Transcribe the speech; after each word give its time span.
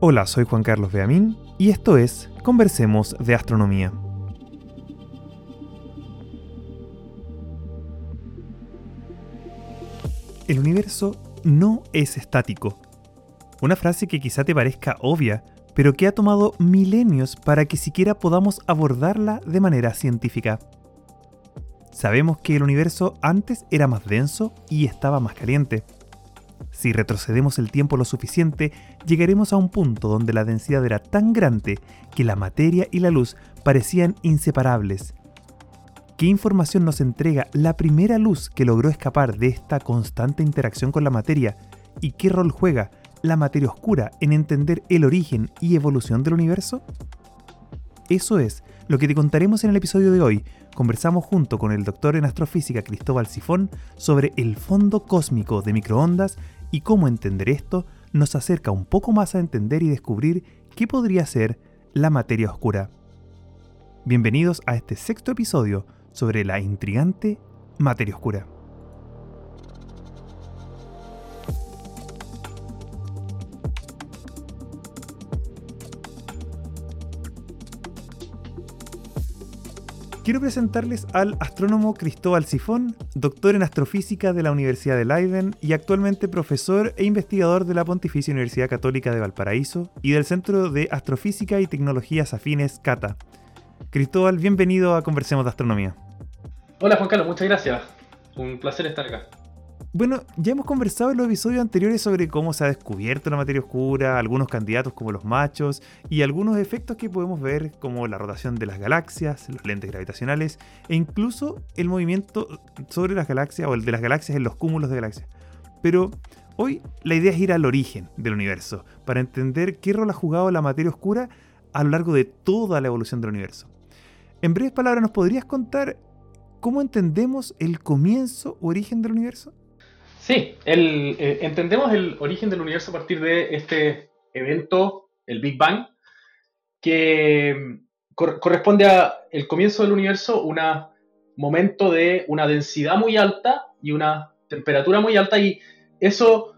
Hola, 0.00 0.26
soy 0.26 0.44
Juan 0.44 0.62
Carlos 0.62 0.92
Beamín 0.92 1.36
y 1.58 1.70
esto 1.70 1.96
es 1.96 2.30
Conversemos 2.44 3.16
de 3.18 3.34
Astronomía. 3.34 3.92
El 10.46 10.60
universo 10.60 11.16
no 11.42 11.82
es 11.92 12.16
estático. 12.16 12.78
Una 13.60 13.74
frase 13.74 14.06
que 14.06 14.20
quizá 14.20 14.44
te 14.44 14.54
parezca 14.54 14.94
obvia, 15.00 15.42
pero 15.74 15.92
que 15.94 16.06
ha 16.06 16.12
tomado 16.12 16.54
milenios 16.60 17.34
para 17.34 17.64
que 17.64 17.76
siquiera 17.76 18.20
podamos 18.20 18.60
abordarla 18.68 19.40
de 19.44 19.60
manera 19.60 19.94
científica. 19.94 20.60
Sabemos 21.90 22.38
que 22.38 22.54
el 22.54 22.62
universo 22.62 23.14
antes 23.20 23.66
era 23.72 23.88
más 23.88 24.04
denso 24.04 24.54
y 24.70 24.84
estaba 24.84 25.18
más 25.18 25.34
caliente. 25.34 25.82
Si 26.78 26.92
retrocedemos 26.92 27.58
el 27.58 27.72
tiempo 27.72 27.96
lo 27.96 28.04
suficiente, 28.04 28.72
llegaremos 29.04 29.52
a 29.52 29.56
un 29.56 29.68
punto 29.68 30.06
donde 30.06 30.32
la 30.32 30.44
densidad 30.44 30.86
era 30.86 31.00
tan 31.00 31.32
grande 31.32 31.80
que 32.14 32.22
la 32.22 32.36
materia 32.36 32.86
y 32.92 33.00
la 33.00 33.10
luz 33.10 33.36
parecían 33.64 34.14
inseparables. 34.22 35.12
¿Qué 36.16 36.26
información 36.26 36.84
nos 36.84 37.00
entrega 37.00 37.48
la 37.52 37.76
primera 37.76 38.16
luz 38.18 38.48
que 38.48 38.64
logró 38.64 38.90
escapar 38.90 39.38
de 39.38 39.48
esta 39.48 39.80
constante 39.80 40.44
interacción 40.44 40.92
con 40.92 41.02
la 41.02 41.10
materia? 41.10 41.56
¿Y 42.00 42.12
qué 42.12 42.28
rol 42.28 42.52
juega 42.52 42.92
la 43.22 43.34
materia 43.36 43.70
oscura 43.70 44.12
en 44.20 44.32
entender 44.32 44.84
el 44.88 45.04
origen 45.04 45.50
y 45.60 45.74
evolución 45.74 46.22
del 46.22 46.34
universo? 46.34 46.82
Eso 48.08 48.38
es 48.38 48.62
lo 48.86 48.98
que 48.98 49.08
te 49.08 49.16
contaremos 49.16 49.64
en 49.64 49.70
el 49.70 49.76
episodio 49.76 50.12
de 50.12 50.20
hoy. 50.20 50.44
Conversamos 50.76 51.24
junto 51.24 51.58
con 51.58 51.72
el 51.72 51.82
doctor 51.82 52.14
en 52.14 52.24
astrofísica 52.24 52.82
Cristóbal 52.82 53.26
Sifón 53.26 53.68
sobre 53.96 54.32
el 54.36 54.56
fondo 54.56 55.02
cósmico 55.02 55.60
de 55.60 55.72
microondas 55.72 56.38
y 56.70 56.82
cómo 56.82 57.08
entender 57.08 57.48
esto 57.48 57.86
nos 58.12 58.34
acerca 58.34 58.70
un 58.70 58.84
poco 58.84 59.12
más 59.12 59.34
a 59.34 59.40
entender 59.40 59.82
y 59.82 59.88
descubrir 59.88 60.44
qué 60.74 60.86
podría 60.86 61.26
ser 61.26 61.58
la 61.92 62.10
materia 62.10 62.50
oscura. 62.50 62.90
Bienvenidos 64.04 64.62
a 64.66 64.76
este 64.76 64.96
sexto 64.96 65.32
episodio 65.32 65.86
sobre 66.12 66.44
la 66.44 66.60
intrigante 66.60 67.38
materia 67.78 68.14
oscura. 68.14 68.46
Quiero 80.28 80.42
presentarles 80.42 81.06
al 81.14 81.38
astrónomo 81.40 81.94
Cristóbal 81.94 82.44
Sifón, 82.44 82.94
doctor 83.14 83.54
en 83.54 83.62
astrofísica 83.62 84.34
de 84.34 84.42
la 84.42 84.52
Universidad 84.52 84.98
de 84.98 85.06
Leiden 85.06 85.56
y 85.62 85.72
actualmente 85.72 86.28
profesor 86.28 86.92
e 86.98 87.04
investigador 87.04 87.64
de 87.64 87.72
la 87.72 87.86
Pontificia 87.86 88.32
Universidad 88.34 88.68
Católica 88.68 89.10
de 89.10 89.20
Valparaíso 89.20 89.90
y 90.02 90.12
del 90.12 90.26
Centro 90.26 90.68
de 90.68 90.86
Astrofísica 90.90 91.62
y 91.62 91.66
Tecnologías 91.66 92.34
Afines 92.34 92.78
CATA. 92.78 93.16
Cristóbal, 93.88 94.36
bienvenido 94.36 94.96
a 94.96 95.02
Conversemos 95.02 95.46
de 95.46 95.48
Astronomía. 95.48 95.96
Hola 96.82 96.96
Juan 96.96 97.08
Carlos, 97.08 97.26
muchas 97.26 97.48
gracias. 97.48 97.80
Un 98.36 98.60
placer 98.60 98.84
estar 98.84 99.06
acá. 99.06 99.37
Bueno, 99.94 100.20
ya 100.36 100.52
hemos 100.52 100.66
conversado 100.66 101.12
en 101.12 101.16
los 101.16 101.26
episodios 101.26 101.62
anteriores 101.62 102.02
sobre 102.02 102.28
cómo 102.28 102.52
se 102.52 102.62
ha 102.62 102.66
descubierto 102.66 103.30
la 103.30 103.38
materia 103.38 103.62
oscura, 103.62 104.18
algunos 104.18 104.46
candidatos 104.46 104.92
como 104.92 105.12
los 105.12 105.24
machos 105.24 105.82
y 106.10 106.20
algunos 106.20 106.58
efectos 106.58 106.98
que 106.98 107.08
podemos 107.08 107.40
ver 107.40 107.72
como 107.78 108.06
la 108.06 108.18
rotación 108.18 108.56
de 108.56 108.66
las 108.66 108.78
galaxias, 108.78 109.48
los 109.48 109.64
lentes 109.64 109.90
gravitacionales 109.90 110.58
e 110.90 110.94
incluso 110.94 111.62
el 111.74 111.88
movimiento 111.88 112.60
sobre 112.90 113.14
las 113.14 113.28
galaxias 113.28 113.66
o 113.66 113.72
el 113.72 113.86
de 113.86 113.92
las 113.92 114.02
galaxias 114.02 114.36
en 114.36 114.44
los 114.44 114.56
cúmulos 114.56 114.90
de 114.90 114.96
galaxias. 114.96 115.26
Pero 115.82 116.10
hoy 116.56 116.82
la 117.02 117.14
idea 117.14 117.32
es 117.32 117.38
ir 117.38 117.50
al 117.50 117.64
origen 117.64 118.10
del 118.18 118.34
universo 118.34 118.84
para 119.06 119.20
entender 119.20 119.78
qué 119.78 119.94
rol 119.94 120.10
ha 120.10 120.14
jugado 120.14 120.50
la 120.50 120.60
materia 120.60 120.90
oscura 120.90 121.30
a 121.72 121.82
lo 121.82 121.88
largo 121.88 122.12
de 122.12 122.26
toda 122.26 122.82
la 122.82 122.88
evolución 122.88 123.22
del 123.22 123.30
universo. 123.30 123.68
En 124.42 124.52
breves 124.52 124.72
palabras, 124.72 125.00
¿nos 125.00 125.12
podrías 125.12 125.46
contar 125.46 125.96
cómo 126.60 126.82
entendemos 126.82 127.54
el 127.58 127.80
comienzo 127.80 128.58
o 128.60 128.68
origen 128.68 129.00
del 129.00 129.12
universo? 129.12 129.54
Sí, 130.28 130.56
eh, 130.66 131.38
entendemos 131.40 131.90
el 131.94 132.18
origen 132.18 132.50
del 132.50 132.60
universo 132.60 132.90
a 132.90 132.98
partir 132.98 133.18
de 133.18 133.56
este 133.56 134.10
evento, 134.34 135.08
el 135.24 135.40
Big 135.40 135.56
Bang, 135.56 135.86
que 136.82 137.56
mm, 137.56 138.14
corresponde 138.14 138.84
a 138.84 139.20
el 139.32 139.48
comienzo 139.48 139.84
del 139.84 139.92
universo, 139.92 140.42
un 140.42 140.58
momento 141.38 141.90
de 141.90 142.26
una 142.28 142.46
densidad 142.46 142.98
muy 142.98 143.16
alta 143.16 143.68
y 143.80 143.92
una 143.92 144.34
temperatura 144.50 145.00
muy 145.00 145.16
alta, 145.16 145.38
y 145.38 145.60
eso, 145.98 146.56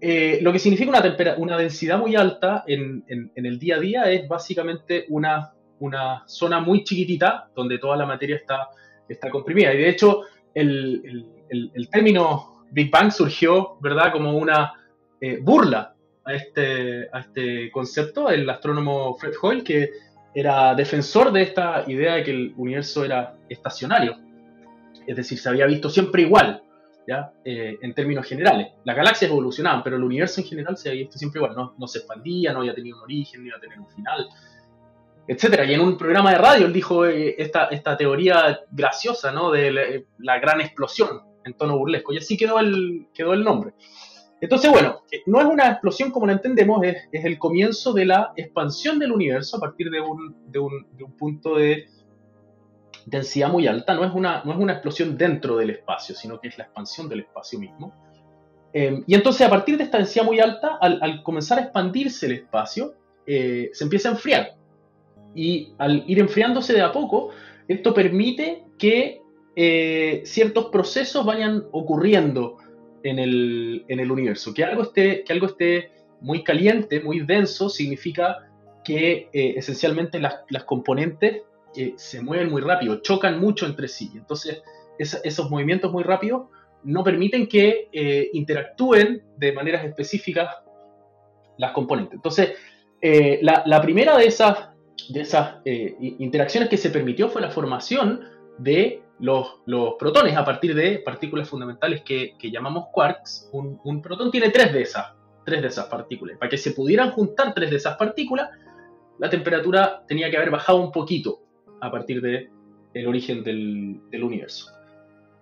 eh, 0.00 0.38
lo 0.40 0.50
que 0.50 0.58
significa 0.58 0.88
una, 0.88 1.34
una 1.36 1.58
densidad 1.58 1.98
muy 1.98 2.16
alta 2.16 2.64
en, 2.66 3.04
el 3.06 3.58
día 3.58 3.76
a 3.76 3.80
día 3.80 4.10
es 4.10 4.26
básicamente 4.28 5.04
una, 5.10 5.52
una 5.78 6.22
zona 6.26 6.60
muy 6.60 6.84
chiquitita 6.84 7.50
donde 7.54 7.76
toda 7.76 7.98
la 7.98 8.06
materia 8.06 8.36
está, 8.36 8.70
está 9.06 9.28
comprimida. 9.28 9.74
Y 9.74 9.76
de 9.76 9.90
hecho, 9.90 10.22
el, 10.54 11.26
el 11.50 11.90
término 11.90 12.59
Big 12.70 12.90
Bang 12.90 13.10
surgió, 13.10 13.76
¿verdad?, 13.80 14.12
como 14.12 14.36
una 14.36 14.74
eh, 15.20 15.38
burla 15.40 15.94
a 16.24 16.34
este, 16.34 17.08
a 17.12 17.20
este 17.20 17.70
concepto. 17.70 18.30
El 18.30 18.48
astrónomo 18.48 19.14
Fred 19.16 19.34
Hoyle, 19.40 19.64
que 19.64 19.90
era 20.34 20.74
defensor 20.74 21.32
de 21.32 21.42
esta 21.42 21.84
idea 21.86 22.14
de 22.14 22.24
que 22.24 22.30
el 22.30 22.54
universo 22.56 23.04
era 23.04 23.34
estacionario, 23.48 24.16
es 25.06 25.16
decir, 25.16 25.38
se 25.38 25.48
había 25.48 25.66
visto 25.66 25.90
siempre 25.90 26.22
igual, 26.22 26.62
¿ya? 27.06 27.32
Eh, 27.44 27.78
en 27.82 27.94
términos 27.94 28.26
generales. 28.26 28.68
Las 28.84 28.96
galaxias 28.96 29.30
evolucionaban, 29.30 29.82
pero 29.82 29.96
el 29.96 30.04
universo 30.04 30.40
en 30.40 30.46
general 30.46 30.76
se 30.76 30.90
había 30.90 31.02
visto 31.02 31.18
siempre 31.18 31.40
igual, 31.40 31.56
no, 31.76 31.88
se 31.88 31.98
expandía, 31.98 32.52
no 32.52 32.60
había 32.60 32.74
tenido 32.74 32.98
un 32.98 33.04
origen, 33.04 33.40
no 33.40 33.48
iba 33.48 33.56
a 33.56 33.60
tener 33.60 33.80
un 33.80 33.88
final, 33.88 34.28
etcétera. 35.26 35.64
Y 35.64 35.74
en 35.74 35.80
un 35.80 35.98
programa 35.98 36.30
de 36.30 36.38
radio 36.38 36.66
él 36.66 36.72
dijo 36.72 37.06
eh, 37.06 37.34
esta, 37.38 37.66
esta 37.66 37.96
teoría 37.96 38.60
graciosa, 38.70 39.32
¿no? 39.32 39.50
De 39.50 40.06
la 40.18 40.38
gran 40.38 40.60
explosión, 40.60 41.22
en 41.44 41.54
tono 41.54 41.78
burlesco. 41.78 42.12
Y 42.12 42.18
así 42.18 42.36
quedó 42.36 42.58
el, 42.58 43.06
quedó 43.14 43.32
el 43.32 43.44
nombre. 43.44 43.74
Entonces, 44.40 44.70
bueno, 44.70 45.02
no 45.26 45.40
es 45.40 45.46
una 45.46 45.68
explosión 45.68 46.10
como 46.10 46.26
la 46.26 46.32
entendemos, 46.32 46.82
es, 46.82 46.96
el 47.12 47.38
comienzo 47.38 47.92
de 47.92 48.06
la 48.06 48.32
expansión 48.36 48.98
del 48.98 49.12
universo 49.12 49.58
a 49.58 49.60
partir 49.60 49.90
de 49.90 50.00
un, 50.00 50.34
de 50.46 50.58
un, 50.58 51.12
punto 51.18 51.56
de 51.56 51.88
densidad 53.04 53.50
muy 53.50 53.66
alta. 53.66 53.94
No 53.94 54.04
es, 54.04 54.14
una, 54.14 54.42
no 54.44 54.52
es 54.52 54.58
una 54.58 54.72
explosión 54.72 55.18
dentro 55.18 55.58
del 55.58 55.70
espacio, 55.70 56.14
sino 56.14 56.40
que 56.40 56.48
es 56.48 56.56
la 56.56 56.64
expansión 56.64 57.08
del 57.08 57.20
espacio 57.20 57.58
mismo. 57.58 57.92
Em, 58.72 59.04
y 59.06 59.14
entonces, 59.14 59.46
a 59.46 59.50
partir 59.50 59.76
de 59.76 59.84
esta 59.84 59.98
densidad 59.98 60.24
muy 60.24 60.40
alta, 60.40 60.78
al, 60.80 61.22
comenzar 61.22 61.58
a 61.58 61.62
expandirse 61.62 62.26
el 62.26 62.32
espacio, 62.32 62.94
eh, 63.26 63.68
se 63.74 63.84
empieza 63.84 64.08
a 64.08 64.12
enfriar. 64.12 64.54
Y 65.34 65.74
al 65.76 66.04
ir 66.06 66.18
enfriándose 66.18 66.72
de 66.72 66.80
a 66.80 66.92
poco, 66.92 67.30
esto 67.68 67.92
permite 67.92 68.64
que 68.78 69.19
eh, 69.62 70.22
ciertos 70.24 70.70
procesos 70.70 71.22
vayan 71.26 71.66
ocurriendo 71.72 72.56
en 73.02 73.18
el, 73.18 74.10
universo. 74.10 74.54
Que 74.54 74.64
algo, 74.64 74.84
esté, 74.84 75.22
que 75.22 75.34
algo 75.34 75.48
esté 75.48 75.90
muy 76.22 76.42
caliente, 76.42 77.00
muy 77.00 77.20
denso, 77.20 77.68
significa 77.68 78.48
que 78.82 79.28
eh, 79.34 79.54
esencialmente 79.58 80.18
las, 80.18 80.64
componentes 80.64 81.42
eh, 81.76 81.92
se 81.96 82.22
mueven 82.22 82.50
muy 82.50 82.62
rápido, 82.62 83.02
chocan 83.02 83.38
mucho 83.38 83.66
entre 83.66 83.86
sí. 83.88 84.10
Entonces, 84.14 84.62
esos 84.98 85.50
movimientos 85.50 85.92
muy 85.92 86.04
rápidos 86.04 86.48
no 86.82 87.04
permiten 87.04 87.46
que 87.46 87.90
interactúen 88.32 89.22
de 89.36 89.52
maneras 89.52 89.84
específicas 89.84 90.48
las 91.58 91.72
componentes. 91.72 92.14
Entonces, 92.14 92.52
la, 93.42 93.62
la, 93.66 93.82
primera 93.82 94.16
de 94.16 94.24
esas, 94.24 94.70
de 95.10 95.20
esas 95.20 95.56
interacciones 96.00 96.70
que 96.70 96.78
se 96.78 96.88
permitió 96.88 97.28
fue 97.28 97.42
la 97.42 97.50
formación 97.50 98.24
de 98.58 99.02
los, 99.20 99.94
protones 99.98 100.36
a 100.36 100.44
partir 100.44 100.74
de 100.74 100.98
partículas 100.98 101.48
fundamentales 101.48 102.02
que, 102.02 102.36
llamamos 102.42 102.86
quarks. 102.92 103.50
Un, 103.52 104.02
protón 104.02 104.30
tiene 104.30 104.50
tres 104.50 104.72
de 104.72 104.82
esas, 104.82 105.12
tres 105.44 105.62
de 105.62 105.68
esas 105.68 105.86
partículas. 105.86 106.38
Para 106.38 106.48
que 106.48 106.58
se 106.58 106.72
pudieran 106.72 107.10
juntar 107.10 107.54
tres 107.54 107.70
de 107.70 107.76
esas 107.76 107.96
partículas, 107.96 108.50
la 109.18 109.28
temperatura 109.28 110.02
tenía 110.08 110.30
que 110.30 110.36
haber 110.36 110.50
bajado 110.50 110.80
un 110.80 110.90
poquito 110.90 111.40
a 111.80 111.90
partir 111.90 112.20
del 112.20 112.50
el 112.94 113.06
origen 113.06 113.44
del, 113.44 114.24
universo. 114.24 114.72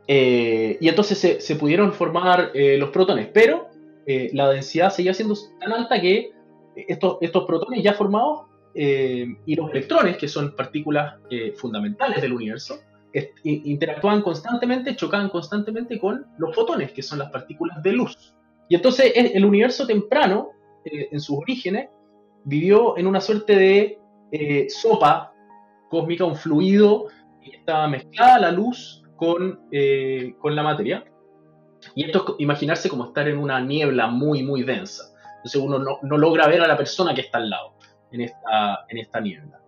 Eh, 0.06 0.78
y 0.80 0.88
entonces 0.88 1.44
se, 1.44 1.56
pudieron 1.56 1.92
formar 1.92 2.50
eh, 2.54 2.76
los 2.78 2.90
protones, 2.90 3.28
pero 3.32 3.68
eh, 4.06 4.30
la 4.32 4.50
densidad 4.50 4.90
seguía 4.90 5.14
siendo 5.14 5.34
tan 5.60 5.72
alta 5.72 6.00
que 6.00 6.30
estos, 6.74 7.18
estos 7.20 7.44
protones 7.44 7.82
ya 7.82 7.94
formados 7.94 8.46
y 8.74 9.56
los 9.56 9.72
electrones, 9.72 10.18
que 10.18 10.28
son 10.28 10.54
partículas 10.54 11.16
fundamentales 11.56 12.22
del 12.22 12.32
universo, 12.32 12.78
interactuaban 13.44 14.22
constantemente, 14.22 14.94
chocaban 14.94 15.30
constantemente 15.30 15.98
con 15.98 16.26
los 16.38 16.54
fotones, 16.54 16.92
que 16.92 17.02
son 17.02 17.18
las 17.18 17.30
partículas 17.30 17.82
de 17.82 17.92
luz. 17.92 18.34
Y 18.68 18.74
entonces 18.74 19.12
el 19.14 19.44
universo 19.44 19.86
temprano, 19.86 20.50
eh, 20.84 21.08
en 21.10 21.20
sus 21.20 21.38
orígenes, 21.38 21.88
vivió 22.44 22.96
en 22.98 23.06
una 23.06 23.20
suerte 23.20 23.56
de 23.56 23.98
eh, 24.30 24.66
sopa 24.68 25.32
cósmica, 25.88 26.24
un 26.24 26.36
fluido 26.36 27.06
que 27.42 27.56
estaba 27.56 27.88
mezclada 27.88 28.40
la 28.40 28.52
luz 28.52 29.02
con, 29.16 29.60
eh, 29.72 30.34
con 30.38 30.54
la 30.54 30.62
materia. 30.62 31.04
Y 31.94 32.04
esto 32.04 32.34
es 32.34 32.34
imaginarse 32.40 32.88
como 32.88 33.04
estar 33.04 33.28
en 33.28 33.38
una 33.38 33.60
niebla 33.60 34.08
muy, 34.08 34.42
muy 34.42 34.62
densa. 34.62 35.14
Entonces 35.36 35.60
uno 35.60 35.78
no, 35.78 36.16
logra 36.16 36.46
ver 36.48 36.60
a 36.60 36.66
la 36.66 36.76
persona 36.76 37.14
que 37.14 37.22
está 37.22 37.38
al 37.38 37.50
lado 37.50 37.74
en 38.10 38.22
esta, 38.22 38.84
en 38.88 38.98
esta 38.98 39.20
niebla. 39.20 39.60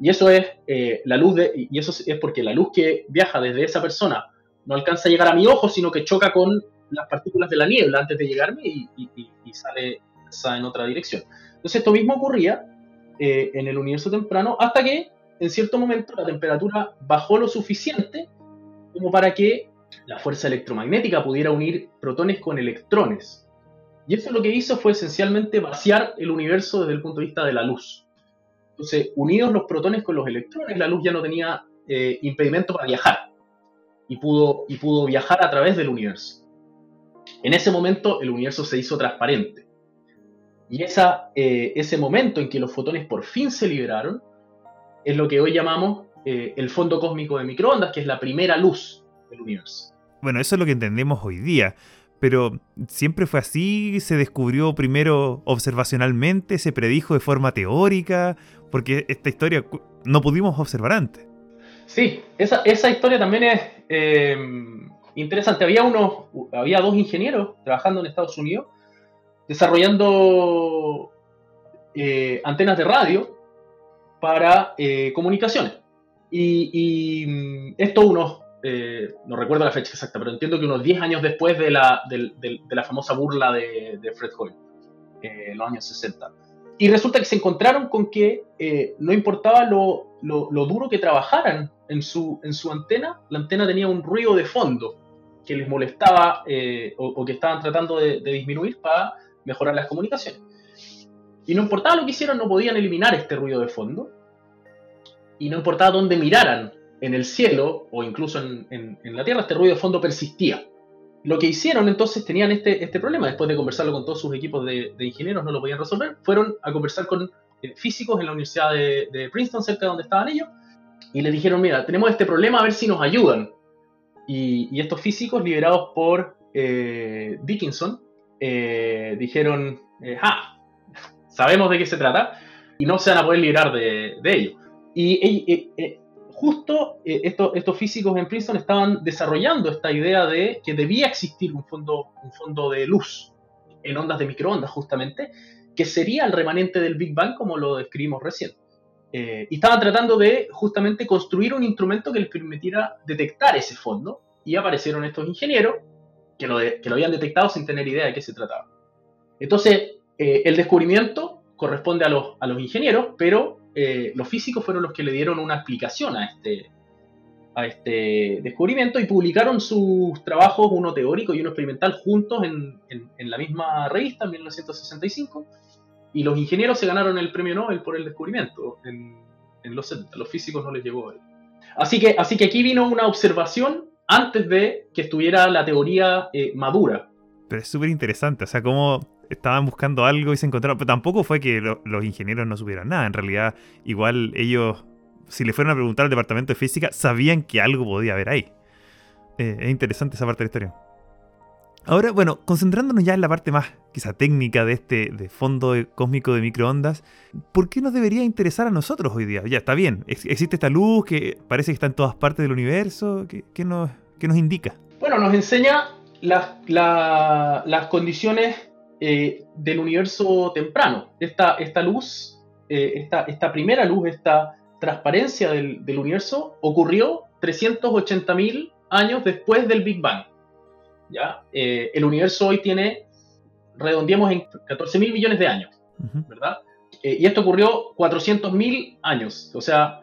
Y 0.00 0.08
eso 0.08 0.30
es 0.30 0.46
eh, 0.66 1.02
la 1.04 1.16
luz 1.16 1.34
de, 1.34 1.68
y 1.70 1.78
eso 1.78 1.90
es 2.06 2.18
porque 2.18 2.42
la 2.42 2.52
luz 2.52 2.68
que 2.72 3.06
viaja 3.08 3.40
desde 3.40 3.64
esa 3.64 3.82
persona 3.82 4.26
no 4.64 4.74
alcanza 4.74 5.08
a 5.08 5.12
llegar 5.12 5.28
a 5.28 5.34
mi 5.34 5.46
ojo, 5.46 5.68
sino 5.68 5.90
que 5.90 6.04
choca 6.04 6.32
con 6.32 6.62
las 6.90 7.08
partículas 7.08 7.50
de 7.50 7.56
la 7.56 7.66
niebla 7.66 8.00
antes 8.00 8.16
de 8.16 8.26
llegarme 8.26 8.62
y, 8.64 8.88
sale, 9.52 10.00
en 10.56 10.64
otra 10.64 10.86
dirección. 10.86 11.22
Entonces 11.56 11.76
esto 11.76 11.92
mismo 11.92 12.14
ocurría 12.14 12.64
eh, 13.18 13.50
en 13.54 13.66
el 13.66 13.78
universo 13.78 14.10
temprano 14.10 14.56
hasta 14.60 14.84
que 14.84 15.10
en 15.40 15.50
cierto 15.50 15.78
momento 15.78 16.14
la 16.16 16.24
temperatura 16.24 16.92
bajó 17.00 17.38
lo 17.38 17.48
suficiente 17.48 18.28
como 18.92 19.10
para 19.10 19.34
que 19.34 19.70
la 20.06 20.18
fuerza 20.18 20.48
electromagnética 20.48 21.24
pudiera 21.24 21.50
unir 21.50 21.88
protones 22.00 22.40
con 22.40 22.58
electrones. 22.58 23.46
Y 24.06 24.14
eso 24.14 24.32
lo 24.32 24.42
que 24.42 24.48
hizo 24.48 24.76
fue 24.76 24.92
esencialmente 24.92 25.60
vaciar 25.60 26.14
el 26.18 26.30
universo 26.30 26.80
desde 26.80 26.94
el 26.94 27.02
punto 27.02 27.20
de 27.20 27.26
vista 27.26 27.44
de 27.44 27.52
la 27.52 27.62
luz. 27.62 28.07
Entonces, 28.78 29.10
unidos 29.16 29.52
los 29.52 29.64
protones 29.64 30.04
con 30.04 30.14
los 30.14 30.28
electrones, 30.28 30.78
la 30.78 30.86
luz 30.86 31.02
ya 31.02 31.10
no 31.10 31.20
tenía 31.20 31.64
eh, 31.88 32.20
impedimento 32.22 32.74
para 32.74 32.86
viajar 32.86 33.32
y 34.06 34.18
pudo, 34.18 34.66
y 34.68 34.76
pudo 34.76 35.04
viajar 35.04 35.44
a 35.44 35.50
través 35.50 35.76
del 35.76 35.88
universo. 35.88 36.46
En 37.42 37.54
ese 37.54 37.72
momento 37.72 38.22
el 38.22 38.30
universo 38.30 38.64
se 38.64 38.78
hizo 38.78 38.96
transparente. 38.96 39.66
Y 40.70 40.84
esa, 40.84 41.32
eh, 41.34 41.72
ese 41.74 41.98
momento 41.98 42.40
en 42.40 42.48
que 42.48 42.60
los 42.60 42.72
fotones 42.72 43.04
por 43.06 43.24
fin 43.24 43.50
se 43.50 43.66
liberaron 43.66 44.22
es 45.04 45.16
lo 45.16 45.26
que 45.26 45.40
hoy 45.40 45.52
llamamos 45.52 46.06
eh, 46.24 46.54
el 46.56 46.70
fondo 46.70 47.00
cósmico 47.00 47.38
de 47.38 47.44
microondas, 47.44 47.90
que 47.92 48.00
es 48.00 48.06
la 48.06 48.20
primera 48.20 48.56
luz 48.56 49.04
del 49.28 49.40
universo. 49.40 49.92
Bueno, 50.22 50.40
eso 50.40 50.54
es 50.54 50.58
lo 50.60 50.66
que 50.66 50.72
entendemos 50.72 51.18
hoy 51.24 51.38
día, 51.38 51.74
pero 52.20 52.60
siempre 52.88 53.26
fue 53.26 53.40
así, 53.40 54.00
se 54.00 54.16
descubrió 54.16 54.74
primero 54.74 55.42
observacionalmente, 55.44 56.58
se 56.58 56.72
predijo 56.72 57.14
de 57.14 57.20
forma 57.20 57.52
teórica, 57.52 58.36
porque 58.70 59.04
esta 59.08 59.28
historia 59.28 59.64
no 60.04 60.20
pudimos 60.20 60.58
observar 60.58 60.92
antes. 60.92 61.26
Sí, 61.86 62.22
esa, 62.36 62.62
historia 62.66 63.18
también 63.18 63.44
es 63.44 63.60
eh, 63.88 64.36
interesante. 65.14 65.64
Había, 65.64 65.82
unos, 65.82 66.24
había 66.52 66.80
dos 66.80 66.94
ingenieros 66.94 67.54
trabajando 67.64 68.00
en 68.00 68.06
Estados 68.06 68.36
Unidos 68.38 68.66
desarrollando 69.48 71.10
eh, 71.94 72.40
antenas 72.44 72.76
de 72.76 72.84
radio 72.84 73.38
para 74.20 74.74
eh, 74.76 75.12
comunicaciones. 75.14 75.72
Y, 76.30 77.24
mm, 77.26 77.74
esto 77.78 78.06
unos, 78.06 78.40
eh, 78.62 79.14
no 79.26 79.36
recuerdo 79.36 79.64
la 79.64 79.72
fecha 79.72 79.92
exacta, 79.92 80.18
pero 80.18 80.32
entiendo 80.32 80.58
que 80.58 80.66
unos 80.66 80.82
10 80.82 81.00
años 81.00 81.22
después 81.22 81.58
de 81.58 81.70
la, 81.70 82.02
la 82.70 82.84
famosa 82.84 83.14
burla 83.14 83.52
de, 83.52 84.12
Fred 84.14 84.30
Hoyle, 84.36 84.54
en 85.22 85.56
los 85.56 85.68
años 85.68 85.84
60. 85.86 86.30
Y 86.78 86.88
resulta 86.88 87.18
que 87.18 87.24
se 87.24 87.36
encontraron 87.36 87.88
con 87.88 88.10
que 88.10 88.44
no 88.98 89.12
importaba 89.12 89.64
lo, 89.64 90.06
duro 90.22 90.88
que 90.88 90.98
trabajaran 90.98 91.70
en 91.88 92.02
su, 92.02 92.40
en 92.42 92.52
su 92.52 92.70
antena, 92.70 93.20
la 93.30 93.40
antena 93.40 93.66
tenía 93.66 93.88
un 93.88 94.02
ruido 94.02 94.34
de 94.34 94.44
fondo 94.44 94.96
que 95.44 95.56
les 95.56 95.68
molestaba 95.68 96.44
o, 96.96 97.24
que 97.24 97.32
estaban 97.32 97.60
tratando 97.60 97.98
de, 97.98 98.20
disminuir 98.20 98.80
para 98.80 99.14
mejorar 99.44 99.74
las 99.74 99.86
comunicaciones. 99.86 100.40
Y 101.46 101.54
no 101.54 101.62
importaba 101.62 101.96
lo 101.96 102.04
que 102.04 102.10
hicieran, 102.10 102.38
no 102.38 102.46
podían 102.46 102.76
eliminar 102.76 103.14
este 103.14 103.34
ruido 103.34 103.60
de 103.60 103.68
fondo. 103.68 104.10
Y 105.38 105.48
no 105.48 105.56
importaba 105.56 105.92
dónde 105.92 106.16
miraran, 106.16 106.72
en 107.00 107.14
el 107.14 107.24
cielo 107.24 107.86
o 107.90 108.02
incluso 108.02 108.38
en, 108.38 108.98
la 109.02 109.24
Tierra, 109.24 109.42
este 109.42 109.54
ruido 109.54 109.74
de 109.74 109.80
fondo 109.80 110.00
persistía. 110.00 110.66
Lo 111.24 111.38
que 111.38 111.46
hicieron 111.46 111.88
entonces, 111.88 112.24
tenían 112.24 112.50
este, 112.52 112.82
este 112.82 113.00
problema, 113.00 113.26
después 113.26 113.48
de 113.48 113.56
conversarlo 113.56 113.92
con 113.92 114.04
todos 114.04 114.20
sus 114.20 114.34
equipos 114.34 114.64
de, 114.64 114.94
ingenieros, 114.98 115.44
no 115.44 115.50
lo 115.50 115.60
podían 115.60 115.78
resolver, 115.78 116.16
fueron 116.22 116.56
a 116.62 116.72
conversar 116.72 117.06
con 117.06 117.30
eh, 117.62 117.74
físicos 117.76 118.20
en 118.20 118.26
la 118.26 118.32
Universidad 118.32 118.72
de, 118.72 119.28
Princeton, 119.32 119.62
cerca 119.62 119.80
de 119.80 119.86
donde 119.88 120.02
estaban 120.04 120.28
ellos, 120.28 120.48
y 121.12 121.20
les 121.20 121.32
dijeron, 121.32 121.60
mira, 121.60 121.84
tenemos 121.84 122.10
este 122.10 122.24
problema, 122.24 122.60
a 122.60 122.62
ver 122.62 122.72
si 122.72 122.86
nos 122.86 123.00
ayudan. 123.00 123.50
Y, 124.26 124.78
estos 124.78 125.00
físicos, 125.00 125.42
liderados 125.42 125.90
por 125.94 126.36
eh, 126.54 127.38
Dickinson, 127.42 128.00
eh, 128.40 129.16
dijeron, 129.18 129.80
¡ah! 130.22 130.58
Sabemos 131.28 131.70
de 131.70 131.78
qué 131.78 131.86
se 131.86 131.96
trata 131.96 132.38
y 132.78 132.86
no 132.86 132.98
se 132.98 133.10
van 133.10 133.20
a 133.20 133.24
poder 133.24 133.40
librar 133.40 133.72
de, 133.72 134.18
ello. 134.24 134.58
Y 134.94 135.98
eh, 136.38 136.40
justo 136.40 136.98
estos, 137.04 137.52
estos 137.54 137.76
físicos 137.76 138.16
en 138.16 138.28
Princeton 138.28 138.56
estaban 138.56 139.04
desarrollando 139.04 139.70
esta 139.70 139.90
idea 139.92 140.26
de 140.26 140.60
que 140.64 140.74
debía 140.74 141.06
existir 141.06 141.52
un 141.52 141.64
fondo, 141.64 142.08
un 142.22 142.32
fondo 142.32 142.70
de 142.70 142.86
luz 142.86 143.32
en 143.82 143.96
ondas 143.96 144.18
de 144.18 144.26
microondas, 144.26 144.70
justamente, 144.70 145.30
que 145.74 145.84
sería 145.84 146.26
el 146.26 146.32
remanente 146.32 146.80
del 146.80 146.96
Big 146.96 147.14
Bang, 147.14 147.36
como 147.36 147.56
lo 147.56 147.76
describimos 147.76 148.22
recién. 148.22 148.52
y 149.12 149.54
estaban 149.54 149.80
tratando 149.80 150.18
de 150.18 150.48
justamente 150.50 151.06
construir 151.06 151.54
un 151.54 151.62
instrumento 151.62 152.12
que 152.12 152.20
les 152.20 152.28
permitiera 152.28 152.96
detectar 153.06 153.56
ese 153.56 153.74
fondo, 153.74 154.20
y 154.48 154.56
aparecieron 154.56 155.04
estos 155.04 155.28
ingenieros 155.28 155.76
que 156.38 156.46
lo, 156.46 156.58
que 156.58 156.88
lo 156.88 156.94
habían 156.94 157.10
detectado 157.10 157.50
sin 157.50 157.66
tener 157.66 157.86
idea 157.86 158.06
de 158.06 158.14
qué 158.14 158.22
se 158.22 158.32
trataba. 158.32 158.66
Entonces, 159.38 159.96
eh, 160.16 160.42
el 160.46 160.56
descubrimiento 160.56 161.42
corresponde 161.54 162.06
a 162.06 162.08
los, 162.08 162.36
a 162.40 162.46
los 162.46 162.58
ingenieros, 162.58 163.08
pero 163.18 163.57
eh, 163.74 164.12
los 164.14 164.28
físicos 164.28 164.64
fueron 164.64 164.82
los 164.82 164.92
que 164.92 165.02
le 165.02 165.12
dieron 165.12 165.38
una 165.38 165.56
explicación 165.56 166.16
a 166.16 166.26
este, 166.26 166.70
a 167.54 167.66
este 167.66 168.40
descubrimiento 168.42 168.98
y 169.00 169.06
publicaron 169.06 169.60
sus 169.60 170.22
trabajos, 170.24 170.68
uno 170.70 170.94
teórico 170.94 171.34
y 171.34 171.40
uno 171.40 171.50
experimental, 171.50 172.00
juntos 172.04 172.44
en, 172.44 172.80
en, 172.88 173.30
la 173.30 173.38
misma 173.38 173.88
revista 173.88 174.24
en 174.24 174.32
1965. 174.32 175.46
Y 176.14 176.22
los 176.22 176.38
ingenieros 176.38 176.78
se 176.78 176.86
ganaron 176.86 177.18
el 177.18 177.32
premio 177.32 177.54
Nobel 177.54 177.82
por 177.82 177.96
el 177.96 178.04
descubrimiento 178.04 178.78
en, 178.84 179.16
los 179.64 179.88
70. 179.88 180.16
Los 180.16 180.30
físicos 180.30 180.64
no 180.64 180.70
les 180.70 180.82
llegó. 180.82 181.12
Así 181.76 182.00
que, 182.00 182.14
así 182.16 182.36
que 182.36 182.46
aquí 182.46 182.62
vino 182.62 182.88
una 182.88 183.06
observación 183.06 183.90
antes 184.06 184.48
de 184.48 184.88
que 184.94 185.02
estuviera 185.02 185.48
la 185.48 185.64
teoría 185.64 186.28
eh, 186.32 186.52
madura. 186.54 187.10
Pero 187.48 187.60
es 187.60 187.68
súper 187.68 187.90
interesante, 187.90 188.44
o 188.44 188.46
sea, 188.46 188.62
cómo 188.62 189.00
estaban 189.30 189.64
buscando 189.64 190.04
algo 190.04 190.32
y 190.32 190.36
se 190.36 190.46
encontraron, 190.46 190.78
pero 190.78 190.86
tampoco 190.86 191.24
fue 191.24 191.40
que 191.40 191.60
los 191.60 192.04
ingenieros 192.04 192.46
no 192.46 192.56
supieran 192.56 192.88
nada, 192.88 193.06
en 193.06 193.12
realidad 193.12 193.54
igual 193.84 194.32
ellos, 194.34 194.84
si 195.28 195.44
le 195.44 195.52
fueron 195.52 195.72
a 195.72 195.74
preguntar 195.74 196.04
al 196.04 196.10
departamento 196.10 196.52
de 196.52 196.58
física, 196.58 196.90
sabían 196.92 197.42
que 197.42 197.60
algo 197.60 197.84
podía 197.84 198.14
haber 198.14 198.28
ahí. 198.28 198.52
Eh, 199.38 199.56
es 199.60 199.70
interesante 199.70 200.16
esa 200.16 200.26
parte 200.26 200.44
de 200.44 200.44
la 200.44 200.48
historia. 200.48 200.74
Ahora, 201.88 202.12
bueno, 202.12 202.40
concentrándonos 202.44 203.02
ya 203.02 203.14
en 203.14 203.22
la 203.22 203.30
parte 203.30 203.50
más 203.50 203.72
quizá 203.94 204.12
técnica 204.12 204.66
de 204.66 204.74
este 204.74 205.10
de 205.10 205.30
fondo 205.30 205.74
cósmico 205.94 206.34
de 206.34 206.42
microondas, 206.42 207.02
¿por 207.52 207.70
qué 207.70 207.80
nos 207.80 207.94
debería 207.94 208.22
interesar 208.22 208.66
a 208.66 208.70
nosotros 208.70 209.14
hoy 209.16 209.24
día? 209.24 209.42
Ya 209.46 209.56
está 209.56 209.74
bien, 209.74 210.04
existe 210.06 210.56
esta 210.56 210.68
luz 210.68 211.06
que 211.06 211.38
parece 211.48 211.72
que 211.72 211.74
está 211.74 211.86
en 211.86 211.94
todas 211.94 212.14
partes 212.14 212.42
del 212.42 212.52
universo, 212.52 213.26
¿qué, 213.26 213.64
nos, 213.64 213.88
nos, 214.20 214.36
indica? 214.36 214.74
Bueno, 215.00 215.18
nos 215.18 215.32
enseña 215.32 215.88
las, 216.20 217.86
condiciones 217.90 218.67
eh, 219.00 219.44
del 219.54 219.78
universo 219.78 220.52
temprano. 220.54 221.10
Esta, 221.20 221.54
esta 221.54 221.82
luz, 221.82 222.38
eh, 222.68 223.06
esta, 223.26 223.52
primera 223.52 223.84
luz, 223.84 224.08
esta 224.08 224.56
transparencia 224.80 225.50
del, 225.50 225.84
del 225.84 225.98
universo 225.98 226.58
ocurrió 226.60 227.22
380.000 227.40 228.72
años 228.90 229.24
después 229.24 229.68
del 229.68 229.82
Big 229.82 230.00
Bang. 230.00 230.24
¿ya? 231.10 231.42
Eh, 231.52 231.90
el 231.94 232.04
universo 232.04 232.48
hoy 232.48 232.60
tiene, 232.60 233.06
redondeamos 233.76 234.32
en 234.32 234.44
14 234.66 234.98
mil 234.98 235.12
millones 235.12 235.38
de 235.38 235.46
años, 235.46 235.70
¿verdad? 236.28 236.58
Y 237.02 237.24
esto 237.24 237.42
ocurrió 237.42 237.92
400 237.94 238.52
mil 238.52 238.98
años, 239.02 239.52
o 239.54 239.60
sea, 239.60 240.00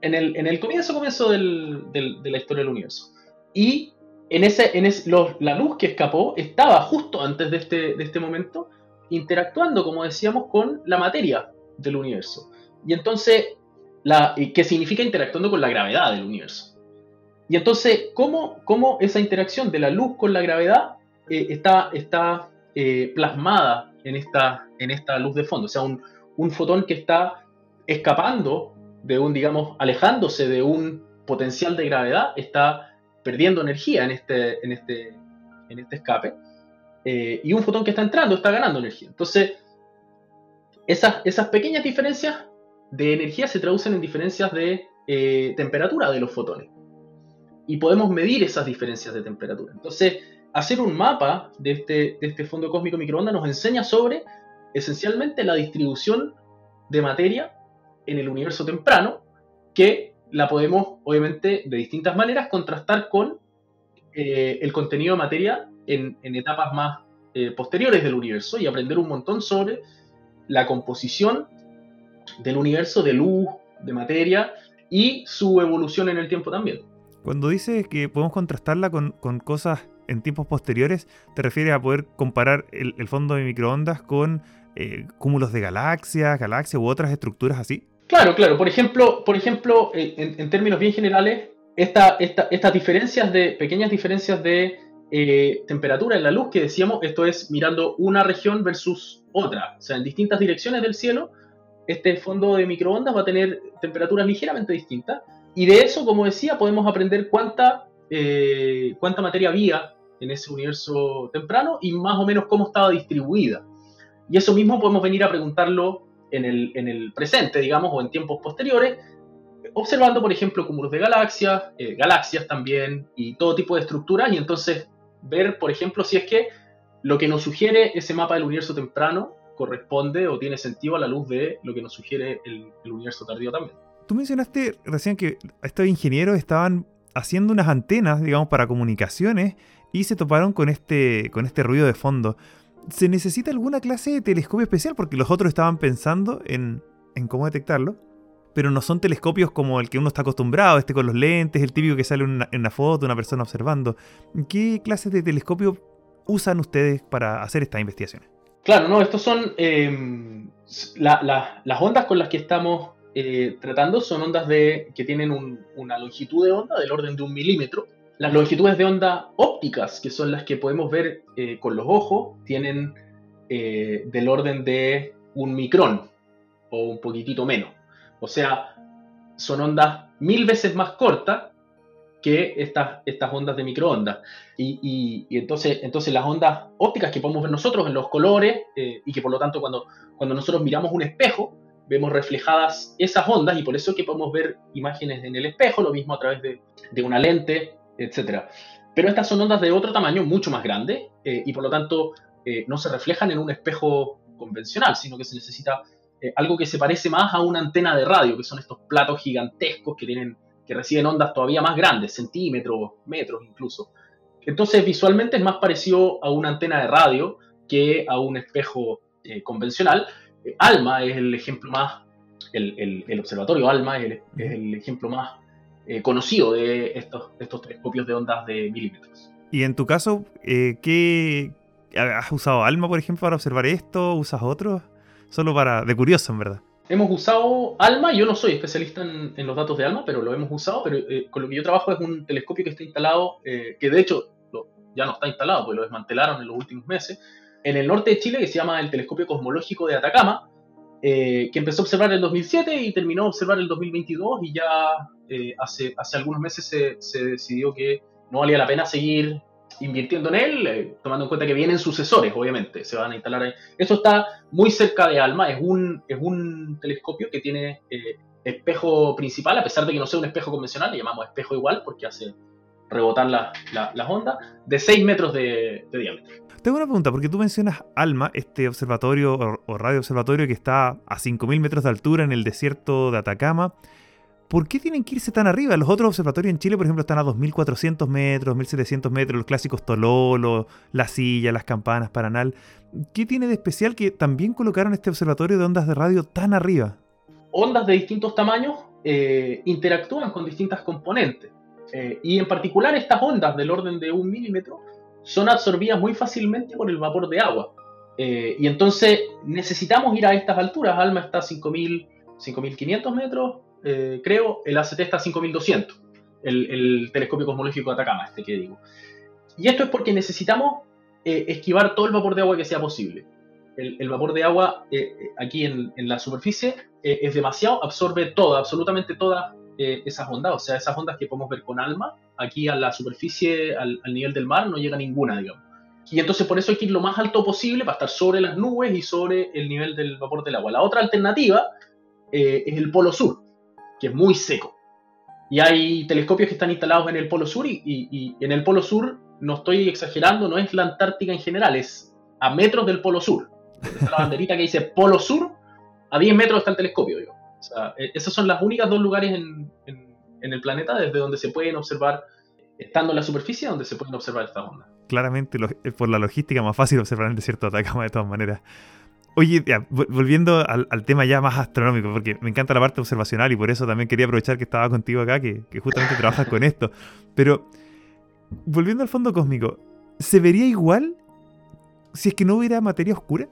en 0.00 0.14
el, 0.14 0.36
en 0.36 0.46
el 0.46 0.58
comienzo, 0.60 0.94
comienzo 0.94 1.30
del, 1.30 1.84
de 1.92 2.30
la 2.30 2.38
historia 2.38 2.62
del 2.62 2.70
universo. 2.70 3.12
Y 3.52 3.92
en 4.30 4.44
ese, 4.44 4.76
en 4.76 4.88
la 5.40 5.58
luz 5.58 5.76
que 5.78 5.86
escapó 5.86 6.34
estaba 6.36 6.82
justo 6.82 7.20
antes 7.22 7.50
de 7.50 7.56
este, 7.56 7.94
de 7.94 8.04
este 8.04 8.20
momento 8.20 8.68
interactuando, 9.10 9.84
como 9.84 10.04
decíamos, 10.04 10.46
con 10.50 10.82
la 10.84 10.98
materia 10.98 11.50
del 11.78 11.96
universo. 11.96 12.50
Y 12.86 12.92
entonces, 12.92 13.56
la, 14.04 14.34
¿qué 14.54 14.64
significa 14.64 15.02
interactuando 15.02 15.50
con 15.50 15.60
la 15.60 15.68
gravedad 15.68 16.12
del 16.12 16.24
universo? 16.24 16.76
Y 17.48 17.56
entonces, 17.56 18.10
¿cómo, 18.14 18.58
cómo 18.64 18.98
esa 19.00 19.20
interacción 19.20 19.70
de 19.70 19.78
la 19.78 19.90
luz 19.90 20.16
con 20.18 20.32
la 20.32 20.42
gravedad 20.42 20.96
eh, 21.30 21.46
está, 21.48 21.90
está 21.94 22.50
eh, 22.74 23.12
plasmada 23.14 23.92
en 24.04 24.16
esta, 24.16 24.66
en 24.78 24.90
esta 24.90 25.18
luz 25.18 25.34
de 25.34 25.44
fondo? 25.44 25.64
O 25.64 25.68
sea, 25.68 25.82
un, 25.82 26.02
un 26.36 26.50
fotón 26.50 26.84
que 26.84 26.94
está 26.94 27.44
escapando 27.86 28.74
de 29.02 29.18
un, 29.18 29.32
digamos, 29.32 29.76
alejándose 29.78 30.48
de 30.48 30.62
un 30.62 31.02
potencial 31.26 31.76
de 31.76 31.86
gravedad, 31.86 32.32
está 32.36 32.94
perdiendo 33.22 33.60
energía 33.60 34.04
en 34.04 34.10
este, 34.12 34.64
en 34.64 34.72
este, 34.72 35.14
en 35.68 35.78
este 35.78 35.96
escape. 35.96 36.34
Eh, 37.04 37.40
y 37.44 37.52
un 37.52 37.62
fotón 37.62 37.84
que 37.84 37.90
está 37.90 38.02
entrando 38.02 38.36
está 38.36 38.50
ganando 38.50 38.78
energía. 38.78 39.08
Entonces, 39.08 39.52
esas, 40.86 41.16
esas 41.24 41.48
pequeñas 41.48 41.84
diferencias 41.84 42.46
de 42.90 43.12
energía 43.12 43.46
se 43.46 43.60
traducen 43.60 43.94
en 43.94 44.00
diferencias 44.00 44.52
de 44.52 44.86
temperatura 45.56 46.10
de 46.10 46.20
los 46.20 46.30
fotones 46.30 46.68
y 47.68 47.76
podemos 47.76 48.10
medir 48.10 48.42
esas 48.42 48.66
diferencias 48.66 49.14
de 49.14 49.22
temperatura. 49.22 49.72
Entonces, 49.74 50.18
hacer 50.54 50.80
un 50.80 50.96
mapa 50.96 51.52
de 51.58 51.72
este, 51.72 52.18
de 52.18 52.26
este 52.26 52.44
fondo 52.44 52.70
cósmico 52.70 52.96
microondas 52.96 53.34
nos 53.34 53.46
enseña 53.46 53.84
sobre 53.84 54.24
esencialmente 54.74 55.44
la 55.44 55.54
distribución 55.54 56.34
de 56.88 57.02
materia 57.02 57.52
en 58.06 58.18
el 58.18 58.28
universo 58.28 58.64
temprano, 58.64 59.20
que 59.74 60.14
la 60.30 60.48
podemos, 60.48 60.98
obviamente, 61.04 61.62
de 61.66 61.76
distintas 61.76 62.16
maneras 62.16 62.48
contrastar 62.48 63.08
con 63.08 63.38
eh, 64.12 64.58
el 64.62 64.72
contenido 64.72 65.14
de 65.14 65.18
materia 65.18 65.68
en, 65.86 66.16
etapas 66.22 66.72
más 66.74 67.00
eh, 67.34 67.52
posteriores 67.52 68.02
del 68.02 68.14
universo 68.14 68.58
y 68.58 68.66
aprender 68.66 68.98
un 68.98 69.08
montón 69.08 69.40
sobre 69.40 69.82
la 70.48 70.66
composición 70.66 71.46
del 72.42 72.56
universo 72.56 73.02
de 73.02 73.12
luz, 73.12 73.46
de 73.80 73.92
materia 73.92 74.52
y 74.90 75.24
su 75.26 75.60
evolución 75.60 76.08
en 76.08 76.18
el 76.18 76.28
tiempo 76.28 76.50
también. 76.50 76.82
Cuando 77.22 77.48
dices 77.48 77.86
que 77.88 78.08
podemos 78.08 78.32
contrastarla 78.32 78.90
con, 78.90 79.12
cosas 79.40 79.88
en 80.08 80.22
tiempos 80.22 80.46
posteriores, 80.46 81.06
¿te 81.34 81.42
refieres 81.42 81.74
a 81.74 81.80
poder 81.80 82.06
comparar 82.16 82.66
el, 82.72 83.08
fondo 83.08 83.34
de 83.34 83.44
microondas 83.44 84.02
con 84.02 84.42
eh, 84.76 85.06
cúmulos 85.18 85.52
de 85.52 85.60
galaxias, 85.60 86.38
galaxias 86.38 86.80
u 86.80 86.86
otras 86.86 87.10
estructuras 87.10 87.58
así? 87.58 87.86
Claro, 88.08 88.34
claro. 88.34 88.56
Por 88.56 88.66
ejemplo, 88.66 89.22
por 89.24 89.36
ejemplo 89.36 89.92
eh, 89.94 90.34
en, 90.38 90.50
términos 90.50 90.80
bien 90.80 90.92
generales, 90.92 91.50
estas 91.76 92.72
diferencias 92.72 93.32
de, 93.32 93.52
pequeñas 93.52 93.90
diferencias 93.90 94.42
de 94.42 94.80
eh, 95.10 95.62
temperatura 95.68 96.16
en 96.16 96.22
la 96.22 96.30
luz 96.30 96.48
que 96.50 96.62
decíamos, 96.62 96.98
esto 97.02 97.26
es 97.26 97.50
mirando 97.50 97.94
una 97.96 98.24
región 98.24 98.64
versus 98.64 99.22
otra, 99.32 99.76
o 99.78 99.80
sea, 99.80 99.96
en 99.96 100.04
distintas 100.04 100.40
direcciones 100.40 100.82
del 100.82 100.94
cielo, 100.94 101.30
este 101.86 102.16
fondo 102.16 102.56
de 102.56 102.66
microondas 102.66 103.14
va 103.14 103.20
a 103.20 103.24
tener 103.24 103.62
temperaturas 103.80 104.26
ligeramente 104.26 104.72
distintas. 104.72 105.22
Y 105.54 105.66
de 105.66 105.80
eso, 105.80 106.04
como 106.04 106.24
decía, 106.24 106.58
podemos 106.58 106.86
aprender 106.86 107.28
cuánta, 107.30 107.88
eh, 108.10 108.94
cuánta 109.00 109.22
materia 109.22 109.50
había 109.50 109.94
en 110.20 110.30
ese 110.30 110.52
universo 110.52 111.30
temprano 111.32 111.78
y 111.80 111.92
más 111.92 112.18
o 112.18 112.26
menos 112.26 112.46
cómo 112.46 112.66
estaba 112.66 112.90
distribuida. 112.90 113.64
Y 114.30 114.36
eso 114.36 114.52
mismo 114.52 114.78
podemos 114.80 115.02
venir 115.02 115.24
a 115.24 115.30
preguntarlo 115.30 116.07
en 116.30 116.44
el, 116.44 116.72
en 116.74 116.88
el 116.88 117.12
presente, 117.12 117.60
digamos, 117.60 117.90
o 117.92 118.00
en 118.00 118.10
tiempos 118.10 118.40
posteriores, 118.42 118.98
observando, 119.74 120.20
por 120.20 120.32
ejemplo, 120.32 120.66
cúmulos 120.66 120.90
de 120.90 120.98
galaxias, 120.98 121.64
eh, 121.78 121.94
galaxias 121.94 122.46
también, 122.46 123.08
y 123.16 123.34
todo 123.34 123.54
tipo 123.54 123.74
de 123.74 123.82
estructuras, 123.82 124.32
y 124.32 124.36
entonces 124.36 124.88
ver, 125.22 125.58
por 125.58 125.70
ejemplo, 125.70 126.04
si 126.04 126.16
es 126.16 126.24
que 126.24 126.48
lo 127.02 127.18
que 127.18 127.28
nos 127.28 127.42
sugiere 127.42 127.92
ese 127.96 128.14
mapa 128.14 128.34
del 128.34 128.44
universo 128.44 128.74
temprano 128.74 129.34
corresponde 129.56 130.28
o 130.28 130.38
tiene 130.38 130.56
sentido 130.56 130.96
a 130.96 130.98
la 131.00 131.08
luz 131.08 131.28
de 131.28 131.58
lo 131.64 131.74
que 131.74 131.82
nos 131.82 131.92
sugiere 131.92 132.40
el, 132.44 132.72
universo 132.84 133.24
tardío 133.26 133.50
también. 133.50 133.76
Tú 134.06 134.14
mencionaste 134.14 134.78
recién 134.84 135.16
que 135.16 135.36
estos 135.62 135.86
ingenieros 135.86 136.38
estaban 136.38 136.86
haciendo 137.14 137.52
unas 137.52 137.68
antenas, 137.68 138.22
digamos, 138.22 138.48
para 138.48 138.66
comunicaciones 138.66 139.56
y 139.92 140.04
se 140.04 140.16
toparon 140.16 140.52
con 140.52 140.68
este, 140.68 141.30
con 141.30 141.44
este 141.44 141.62
ruido 141.62 141.86
de 141.86 141.94
fondo. 141.94 142.36
¿Se 142.90 143.08
necesita 143.08 143.50
alguna 143.50 143.80
clase 143.80 144.12
de 144.12 144.20
telescopio 144.20 144.64
especial? 144.64 144.94
Porque 144.94 145.16
los 145.16 145.30
otros 145.30 145.48
estaban 145.48 145.78
pensando 145.78 146.40
en, 146.46 146.82
cómo 147.28 147.44
detectarlo, 147.44 147.96
pero 148.54 148.70
no 148.70 148.80
son 148.80 149.00
telescopios 149.00 149.50
como 149.50 149.80
el 149.80 149.90
que 149.90 149.98
uno 149.98 150.08
está 150.08 150.22
acostumbrado, 150.22 150.78
este 150.78 150.94
con 150.94 151.06
los 151.06 151.14
lentes, 151.14 151.62
el 151.62 151.72
típico 151.72 151.96
que 151.96 152.04
sale 152.04 152.24
en 152.24 152.30
una, 152.30 152.48
en 152.52 152.60
una 152.60 152.70
foto, 152.70 153.06
una 153.06 153.16
persona 153.16 153.42
observando. 153.42 153.96
¿Qué 154.48 154.80
clases 154.82 155.12
de 155.12 155.22
telescopio 155.22 155.76
usan 156.26 156.60
ustedes 156.60 157.02
para 157.02 157.42
hacer 157.42 157.62
estas 157.62 157.80
investigaciones? 157.80 158.28
Claro, 158.64 158.88
no, 158.88 159.00
estos 159.00 159.22
son 159.22 159.52
em, 159.56 160.50
las 160.96 161.80
ondas 161.80 162.04
con 162.04 162.18
las 162.18 162.28
que 162.28 162.36
estamos 162.36 162.90
eh, 163.14 163.56
tratando 163.60 164.00
son 164.00 164.22
ondas 164.22 164.46
de, 164.46 164.92
que 164.94 165.04
tienen 165.04 165.58
una 165.76 165.98
longitud 165.98 166.44
de 166.44 166.52
onda 166.52 166.78
del 166.78 166.92
orden 166.92 167.16
de 167.16 167.22
un 167.22 167.32
milímetro. 167.32 167.86
Las 168.18 168.32
longitudes 168.32 168.76
de 168.76 168.84
onda 168.84 169.30
ópticas, 169.36 170.00
que 170.00 170.10
son 170.10 170.32
las 170.32 170.42
que 170.42 170.56
podemos 170.56 170.90
ver 170.90 171.24
eh, 171.36 171.58
con 171.60 171.76
los 171.76 171.86
ojos, 171.88 172.36
tienen 172.44 172.94
eh, 173.48 174.04
del 174.06 174.28
orden 174.28 174.64
de 174.64 175.14
un 175.34 175.54
micrón 175.54 176.10
o 176.70 176.88
un 176.88 177.00
poquitito 177.00 177.46
menos. 177.46 177.70
O 178.20 178.26
sea, 178.26 178.74
son 179.36 179.60
ondas 179.60 180.06
mil 180.18 180.44
veces 180.46 180.74
más 180.74 180.92
cortas 180.92 181.52
que 182.20 182.54
estas, 182.58 183.02
estas 183.06 183.32
ondas 183.32 183.56
de 183.56 183.62
microondas. 183.62 184.18
Y, 184.56 185.28
entonces, 185.30 185.78
entonces 185.82 186.12
las 186.12 186.26
ondas 186.26 186.64
ópticas 186.78 187.12
que 187.12 187.20
podemos 187.20 187.44
ver 187.44 187.52
nosotros 187.52 187.86
en 187.86 187.94
los 187.94 188.08
colores 188.08 188.62
eh, 188.74 189.00
y 189.06 189.12
que 189.12 189.22
por 189.22 189.30
lo 189.30 189.38
tanto 189.38 189.60
cuando, 189.60 189.86
cuando 190.16 190.34
nosotros 190.34 190.60
miramos 190.62 190.90
un 190.90 191.02
espejo, 191.02 191.54
vemos 191.88 192.10
reflejadas 192.10 192.96
esas 192.98 193.28
ondas 193.28 193.56
y 193.56 193.62
por 193.62 193.76
eso 193.76 193.94
que 193.94 194.02
podemos 194.02 194.32
ver 194.32 194.56
imágenes 194.74 195.22
en 195.22 195.36
el 195.36 195.46
espejo, 195.46 195.82
lo 195.82 195.92
mismo 195.92 196.14
a 196.14 196.18
través 196.18 196.42
de, 196.42 196.60
de 196.90 197.02
una 197.02 197.20
lente, 197.20 197.78
etc. 197.98 198.44
Pero 198.94 199.08
estas 199.08 199.28
son 199.28 199.40
ondas 199.40 199.60
de 199.60 199.70
otro 199.70 199.92
tamaño, 199.92 200.24
mucho 200.24 200.50
más 200.50 200.62
grande, 200.62 201.10
eh, 201.24 201.42
y 201.44 201.52
por 201.52 201.62
lo 201.62 201.70
tanto 201.70 202.12
eh, 202.44 202.64
no 202.68 202.78
se 202.78 202.88
reflejan 202.88 203.30
en 203.30 203.38
un 203.38 203.50
espejo 203.50 204.20
convencional, 204.38 204.96
sino 204.96 205.18
que 205.18 205.24
se 205.24 205.34
necesita 205.34 205.82
algo 206.34 206.56
que 206.56 206.66
se 206.66 206.78
parece 206.78 207.08
más 207.08 207.32
a 207.32 207.40
una 207.40 207.60
antena 207.60 207.96
de 207.96 208.04
radio, 208.04 208.36
que 208.36 208.42
son 208.42 208.58
estos 208.58 208.78
platos 208.88 209.20
gigantescos 209.20 209.96
que 209.96 210.04
tienen 210.04 210.36
que 210.68 210.74
reciben 210.74 211.06
ondas 211.06 211.32
todavía 211.32 211.62
más 211.62 211.74
grandes, 211.74 212.14
centímetros, 212.14 212.90
metros 213.06 213.42
incluso. 213.42 213.90
Entonces 214.42 214.84
visualmente 214.84 215.38
es 215.38 215.42
más 215.42 215.56
parecido 215.56 216.22
a 216.22 216.30
una 216.30 216.50
antena 216.50 216.82
de 216.82 216.86
radio 216.86 217.38
que 217.66 218.04
a 218.06 218.20
un 218.20 218.36
espejo 218.36 219.00
eh, 219.24 219.42
convencional. 219.42 220.06
Eh, 220.44 220.54
ALMA 220.58 221.04
es 221.04 221.16
el 221.16 221.34
ejemplo 221.34 221.70
más, 221.70 222.02
el, 222.52 223.18
observatorio 223.18 223.68
ALMA 223.68 223.98
es 223.98 224.20
el, 224.36 224.74
ejemplo 224.74 225.08
más 225.08 225.38
eh, 225.88 226.02
conocido 226.02 226.52
de 226.52 226.92
estos, 226.94 227.32
estos 227.40 227.62
telescopios 227.62 228.06
de 228.06 228.14
ondas 228.14 228.46
de 228.46 228.70
milímetros. 228.70 229.30
Y 229.50 229.64
en 229.64 229.74
tu 229.74 229.86
caso, 229.86 230.24
¿qué 230.44 231.52
has 231.96 232.30
usado 232.30 232.64
ALMA, 232.64 232.86
por 232.86 232.98
ejemplo, 232.98 233.22
para 233.22 233.36
observar 233.36 233.66
esto? 233.66 234.14
¿Usas 234.14 234.42
otros? 234.42 234.82
Solo 235.30 235.54
para, 235.54 235.84
de 235.84 235.96
curioso, 235.96 236.32
en 236.32 236.38
verdad. 236.38 236.60
Hemos 236.90 237.10
usado 237.10 237.76
ALMA, 237.78 238.14
yo 238.14 238.24
no 238.24 238.34
soy 238.34 238.52
especialista 238.52 239.02
en, 239.02 239.46
los 239.46 239.54
datos 239.54 239.76
de 239.76 239.84
ALMA, 239.84 240.04
pero 240.06 240.22
lo 240.22 240.32
hemos 240.32 240.50
usado, 240.50 240.82
pero 240.84 240.96
eh, 240.96 241.26
con 241.30 241.42
lo 241.42 241.48
que 241.48 241.56
yo 241.56 241.62
trabajo 241.62 241.92
es 241.92 242.00
un 242.00 242.24
telescopio 242.24 242.64
que 242.64 242.70
está 242.70 242.82
instalado, 242.82 243.40
eh, 243.44 243.76
que 243.78 243.90
de 243.90 244.00
hecho 244.00 244.28
ya 244.96 245.04
no 245.04 245.12
está 245.12 245.28
instalado, 245.28 245.66
porque 245.66 245.76
lo 245.76 245.82
desmantelaron 245.82 246.40
en 246.40 246.48
los 246.48 246.56
últimos 246.56 246.86
meses, 246.86 247.20
en 247.62 247.76
el 247.76 247.86
norte 247.86 248.10
de 248.10 248.18
Chile, 248.18 248.38
que 248.38 248.46
se 248.46 248.54
llama 248.54 248.80
el 248.80 248.90
Telescopio 248.90 249.26
Cosmológico 249.26 249.86
de 249.86 249.96
Atacama, 249.96 250.48
eh, 251.02 251.50
que 251.52 251.58
empezó 251.58 251.82
a 251.82 251.84
observar 251.84 252.08
en 252.08 252.16
el 252.16 252.20
2007 252.22 252.74
y 252.74 252.92
terminó 252.92 253.24
a 253.24 253.28
observar 253.28 253.58
en 253.58 253.62
el 253.62 253.68
2022 253.68 254.40
y 254.42 254.52
ya 254.54 254.64
hace, 255.58 255.94
hace 255.96 256.16
algunos 256.16 256.40
meses 256.40 256.64
se, 256.64 256.96
se 257.00 257.24
decidió 257.24 257.72
que 257.72 258.02
no 258.30 258.40
valía 258.40 258.58
la 258.58 258.66
pena 258.66 258.84
seguir 258.86 259.42
invirtiendo 259.80 260.28
en 260.30 260.34
él, 260.34 260.66
eh, 260.66 260.96
tomando 261.02 261.24
en 261.24 261.28
cuenta 261.28 261.46
que 261.46 261.54
vienen 261.54 261.78
sucesores, 261.78 262.32
obviamente, 262.34 262.84
se 262.84 262.96
van 262.96 263.12
a 263.12 263.14
instalar 263.14 263.42
ahí. 263.42 263.52
Esto 263.76 263.94
está 263.94 264.26
muy 264.50 264.70
cerca 264.70 265.08
de 265.08 265.20
ALMA, 265.20 265.50
es 265.50 265.58
un, 265.60 266.02
es 266.08 266.18
un 266.20 266.78
telescopio 266.80 267.28
que 267.30 267.40
tiene 267.40 267.82
eh, 267.90 268.18
espejo 268.44 269.14
principal, 269.14 269.58
a 269.58 269.64
pesar 269.64 269.86
de 269.86 269.92
que 269.92 269.98
no 269.98 270.06
sea 270.06 270.18
un 270.18 270.26
espejo 270.26 270.50
convencional, 270.50 270.90
le 270.90 270.98
llamamos 270.98 271.26
espejo 271.26 271.54
igual 271.54 271.82
porque 271.84 272.06
hace 272.06 272.34
rebotar 272.90 273.28
las 273.28 274.08
ondas, 274.08 274.38
de 274.66 274.78
6 274.78 275.04
metros 275.04 275.34
de, 275.34 275.86
diámetro. 275.92 276.46
Tengo 276.62 276.78
una 276.78 276.86
pregunta, 276.86 277.12
porque 277.12 277.28
tú 277.28 277.38
mencionas 277.38 277.84
ALMA, 277.94 278.30
este 278.34 278.66
observatorio 278.66 279.34
o, 279.34 279.62
o 279.66 279.78
radio 279.78 279.98
observatorio 279.98 280.46
que 280.46 280.54
está 280.54 280.88
a 280.88 281.16
5.000 281.18 281.60
metros 281.60 281.84
de 281.84 281.90
altura 281.90 282.24
en 282.24 282.32
el 282.32 282.44
desierto 282.44 283.10
de 283.10 283.18
Atacama. 283.18 283.74
¿Por 284.48 284.66
qué 284.66 284.80
tienen 284.80 285.04
que 285.04 285.16
irse 285.16 285.30
tan 285.30 285.46
arriba? 285.46 285.76
Los 285.76 285.88
otros 285.88 286.08
observatorios 286.08 286.50
en 286.50 286.58
Chile, 286.58 286.76
por 286.76 286.86
ejemplo, 286.86 287.02
están 287.02 287.18
a 287.18 287.24
2.400 287.24 288.06
metros, 288.08 288.56
1.700 288.56 289.10
metros, 289.10 289.36
los 289.36 289.46
clásicos 289.46 289.84
Tololo, 289.84 290.66
la 290.92 291.06
silla, 291.06 291.52
las 291.52 291.64
campanas, 291.64 292.10
Paranal. 292.10 292.54
¿Qué 293.12 293.26
tiene 293.26 293.46
de 293.46 293.54
especial 293.54 293.94
que 293.94 294.10
también 294.10 294.54
colocaron 294.54 294.94
este 294.94 295.10
observatorio 295.10 295.58
de 295.58 295.64
ondas 295.64 295.86
de 295.86 295.94
radio 295.94 296.24
tan 296.24 296.54
arriba? 296.54 296.96
Ondas 297.50 297.86
de 297.86 297.92
distintos 297.92 298.34
tamaños 298.34 298.78
eh, 299.04 299.62
interactúan 299.66 300.30
con 300.32 300.44
distintas 300.44 300.80
componentes. 300.80 301.50
Eh, 301.92 302.18
y 302.22 302.38
en 302.38 302.46
particular 302.46 302.94
estas 302.94 303.22
ondas 303.22 303.56
del 303.56 303.70
orden 303.70 303.98
de 303.98 304.12
un 304.12 304.30
milímetro 304.30 304.80
son 305.22 305.48
absorbidas 305.48 305.98
muy 305.98 306.14
fácilmente 306.14 306.76
por 306.76 306.90
el 306.90 306.98
vapor 306.98 307.28
de 307.28 307.40
agua. 307.40 307.72
Eh, 308.16 308.56
y 308.58 308.66
entonces 308.66 309.20
necesitamos 309.44 310.16
ir 310.16 310.26
a 310.26 310.34
estas 310.34 310.58
alturas. 310.58 310.98
Alma 310.98 311.20
está 311.20 311.38
a 311.38 311.42
5.500 311.42 313.14
metros, 313.14 313.56
eh, 313.84 314.20
creo, 314.22 314.62
el 314.64 314.76
ACT 314.76 315.00
está 315.00 315.18
a 315.18 315.20
5200, 315.20 316.00
el, 316.42 317.10
telescopio 317.12 317.46
cosmológico 317.46 317.90
de 317.90 317.94
Atacama, 317.94 318.26
este 318.26 318.42
que 318.42 318.52
digo. 318.52 318.78
Y 319.56 319.68
esto 319.68 319.84
es 319.84 319.90
porque 319.90 320.12
necesitamos 320.12 320.82
eh, 321.24 321.44
esquivar 321.48 321.94
todo 321.94 322.06
el 322.06 322.12
vapor 322.12 322.34
de 322.34 322.42
agua 322.42 322.56
que 322.56 322.64
sea 322.64 322.80
posible. 322.80 323.26
El, 323.76 324.08
vapor 324.08 324.32
de 324.32 324.42
agua 324.42 324.86
eh, 324.90 325.14
aquí 325.38 325.64
en, 325.64 325.92
la 325.96 326.18
superficie 326.18 326.74
es 327.00 327.32
demasiado, 327.32 327.84
absorbe 327.84 328.26
toda, 328.26 328.58
absolutamente 328.58 329.14
todas 329.14 329.54
esas 329.78 330.28
ondas, 330.28 330.52
o 330.52 330.58
sea, 330.58 330.76
esas 330.76 330.98
ondas 330.98 331.16
que 331.16 331.28
podemos 331.28 331.48
ver 331.48 331.62
con 331.62 331.78
alma, 331.78 332.16
aquí 332.36 332.66
a 332.66 332.74
la 332.74 332.90
superficie, 332.90 333.76
al, 333.76 334.00
al 334.02 334.12
nivel 334.12 334.32
del 334.32 334.46
mar, 334.46 334.68
no 334.68 334.78
llega 334.78 334.96
ninguna, 334.96 335.38
digamos. 335.38 335.62
Y 336.10 336.18
entonces 336.18 336.44
por 336.44 336.58
eso 336.58 336.72
hay 336.72 336.78
que 336.78 336.86
ir 336.86 336.90
lo 336.90 337.00
más 337.00 337.16
alto 337.20 337.44
posible 337.44 337.84
para 337.84 337.94
estar 337.94 338.08
sobre 338.08 338.40
las 338.40 338.56
nubes 338.56 338.92
y 338.92 339.02
sobre 339.02 339.52
el 339.54 339.68
nivel 339.68 339.94
del 339.94 340.16
vapor 340.16 340.42
del 340.42 340.56
agua. 340.56 340.72
La 340.72 340.82
otra 340.82 341.00
alternativa 341.00 341.68
es 342.32 342.76
el 342.76 342.90
polo 342.90 343.12
sur, 343.12 343.38
que 344.00 344.08
es 344.08 344.14
muy 344.14 344.34
seco. 344.34 344.76
Y 345.50 345.60
hay 345.60 346.06
telescopios 346.06 346.48
que 346.48 346.54
están 346.54 346.70
instalados 346.70 347.08
en 347.08 347.16
el 347.16 347.28
Polo 347.28 347.46
Sur 347.46 347.66
y, 347.66 348.36
en 348.40 348.52
el 348.52 348.64
Polo 348.64 348.82
Sur 348.82 349.18
no 349.40 349.54
estoy 349.54 349.88
exagerando, 349.88 350.48
no 350.48 350.58
es 350.58 350.74
la 350.74 350.82
Antártica 350.82 351.32
en 351.32 351.38
general, 351.38 351.76
es 351.76 352.14
a 352.40 352.54
metros 352.54 352.86
del 352.86 353.00
Polo 353.00 353.20
Sur. 353.20 353.50
Está 353.82 354.10
la 354.10 354.18
banderita 354.18 354.56
que 354.56 354.62
dice 354.62 354.80
Polo 354.80 355.18
Sur, 355.18 355.52
a 356.10 356.18
10 356.18 356.34
metros 356.34 356.58
está 356.58 356.72
el 356.72 356.76
telescopio. 356.76 357.18
Digo. 357.18 357.32
O 357.32 357.94
e, 357.96 358.10
esos 358.14 358.32
son 358.32 358.46
los 358.46 358.60
únicos 358.62 358.88
dos 358.88 359.00
lugares 359.00 359.32
en, 359.32 359.70
el 360.40 360.60
planeta 360.60 360.98
desde 360.98 361.18
donde 361.18 361.36
se 361.36 361.48
pueden 361.48 361.76
observar, 361.76 362.24
estando 362.78 363.12
en 363.12 363.16
la 363.16 363.22
superficie, 363.22 363.68
donde 363.68 363.84
se 363.84 363.96
pueden 363.96 364.14
observar 364.14 364.44
estas 364.44 364.68
ondas. 364.68 364.88
Claramente, 365.08 365.58
eh, 365.84 365.92
por 365.92 366.08
la 366.08 366.18
logística, 366.18 366.62
más 366.62 366.76
fácil 366.76 367.00
observar 367.00 367.28
el 367.28 367.34
desierto 367.34 367.68
de 367.68 367.78
Atacama 367.78 368.04
de 368.04 368.10
todas 368.10 368.28
maneras. 368.28 368.60
Oye, 369.38 369.62
volviendo 369.88 370.68
al, 370.68 371.04
tema 371.04 371.24
ya 371.24 371.40
más 371.40 371.56
astronómico, 371.58 372.12
porque 372.12 372.36
me 372.40 372.50
encanta 372.50 372.74
la 372.74 372.80
parte 372.80 373.00
observacional 373.00 373.52
y 373.52 373.56
por 373.56 373.70
eso 373.70 373.86
también 373.86 374.08
quería 374.08 374.26
aprovechar 374.26 374.58
que 374.58 374.64
estaba 374.64 374.90
contigo 374.90 375.20
acá, 375.20 375.38
que, 375.38 375.62
que 375.70 375.78
justamente 375.78 376.16
trabajas 376.18 376.48
con 376.48 376.64
esto. 376.64 376.90
Pero, 377.36 377.70
volviendo 378.66 379.04
al 379.04 379.08
fondo 379.08 379.32
cósmico, 379.32 379.78
¿se 380.18 380.40
vería 380.40 380.66
igual 380.66 381.14
si 382.14 382.30
es 382.30 382.34
que 382.34 382.44
no 382.44 382.56
hubiera 382.56 382.80
materia 382.80 383.14
oscura? 383.14 383.46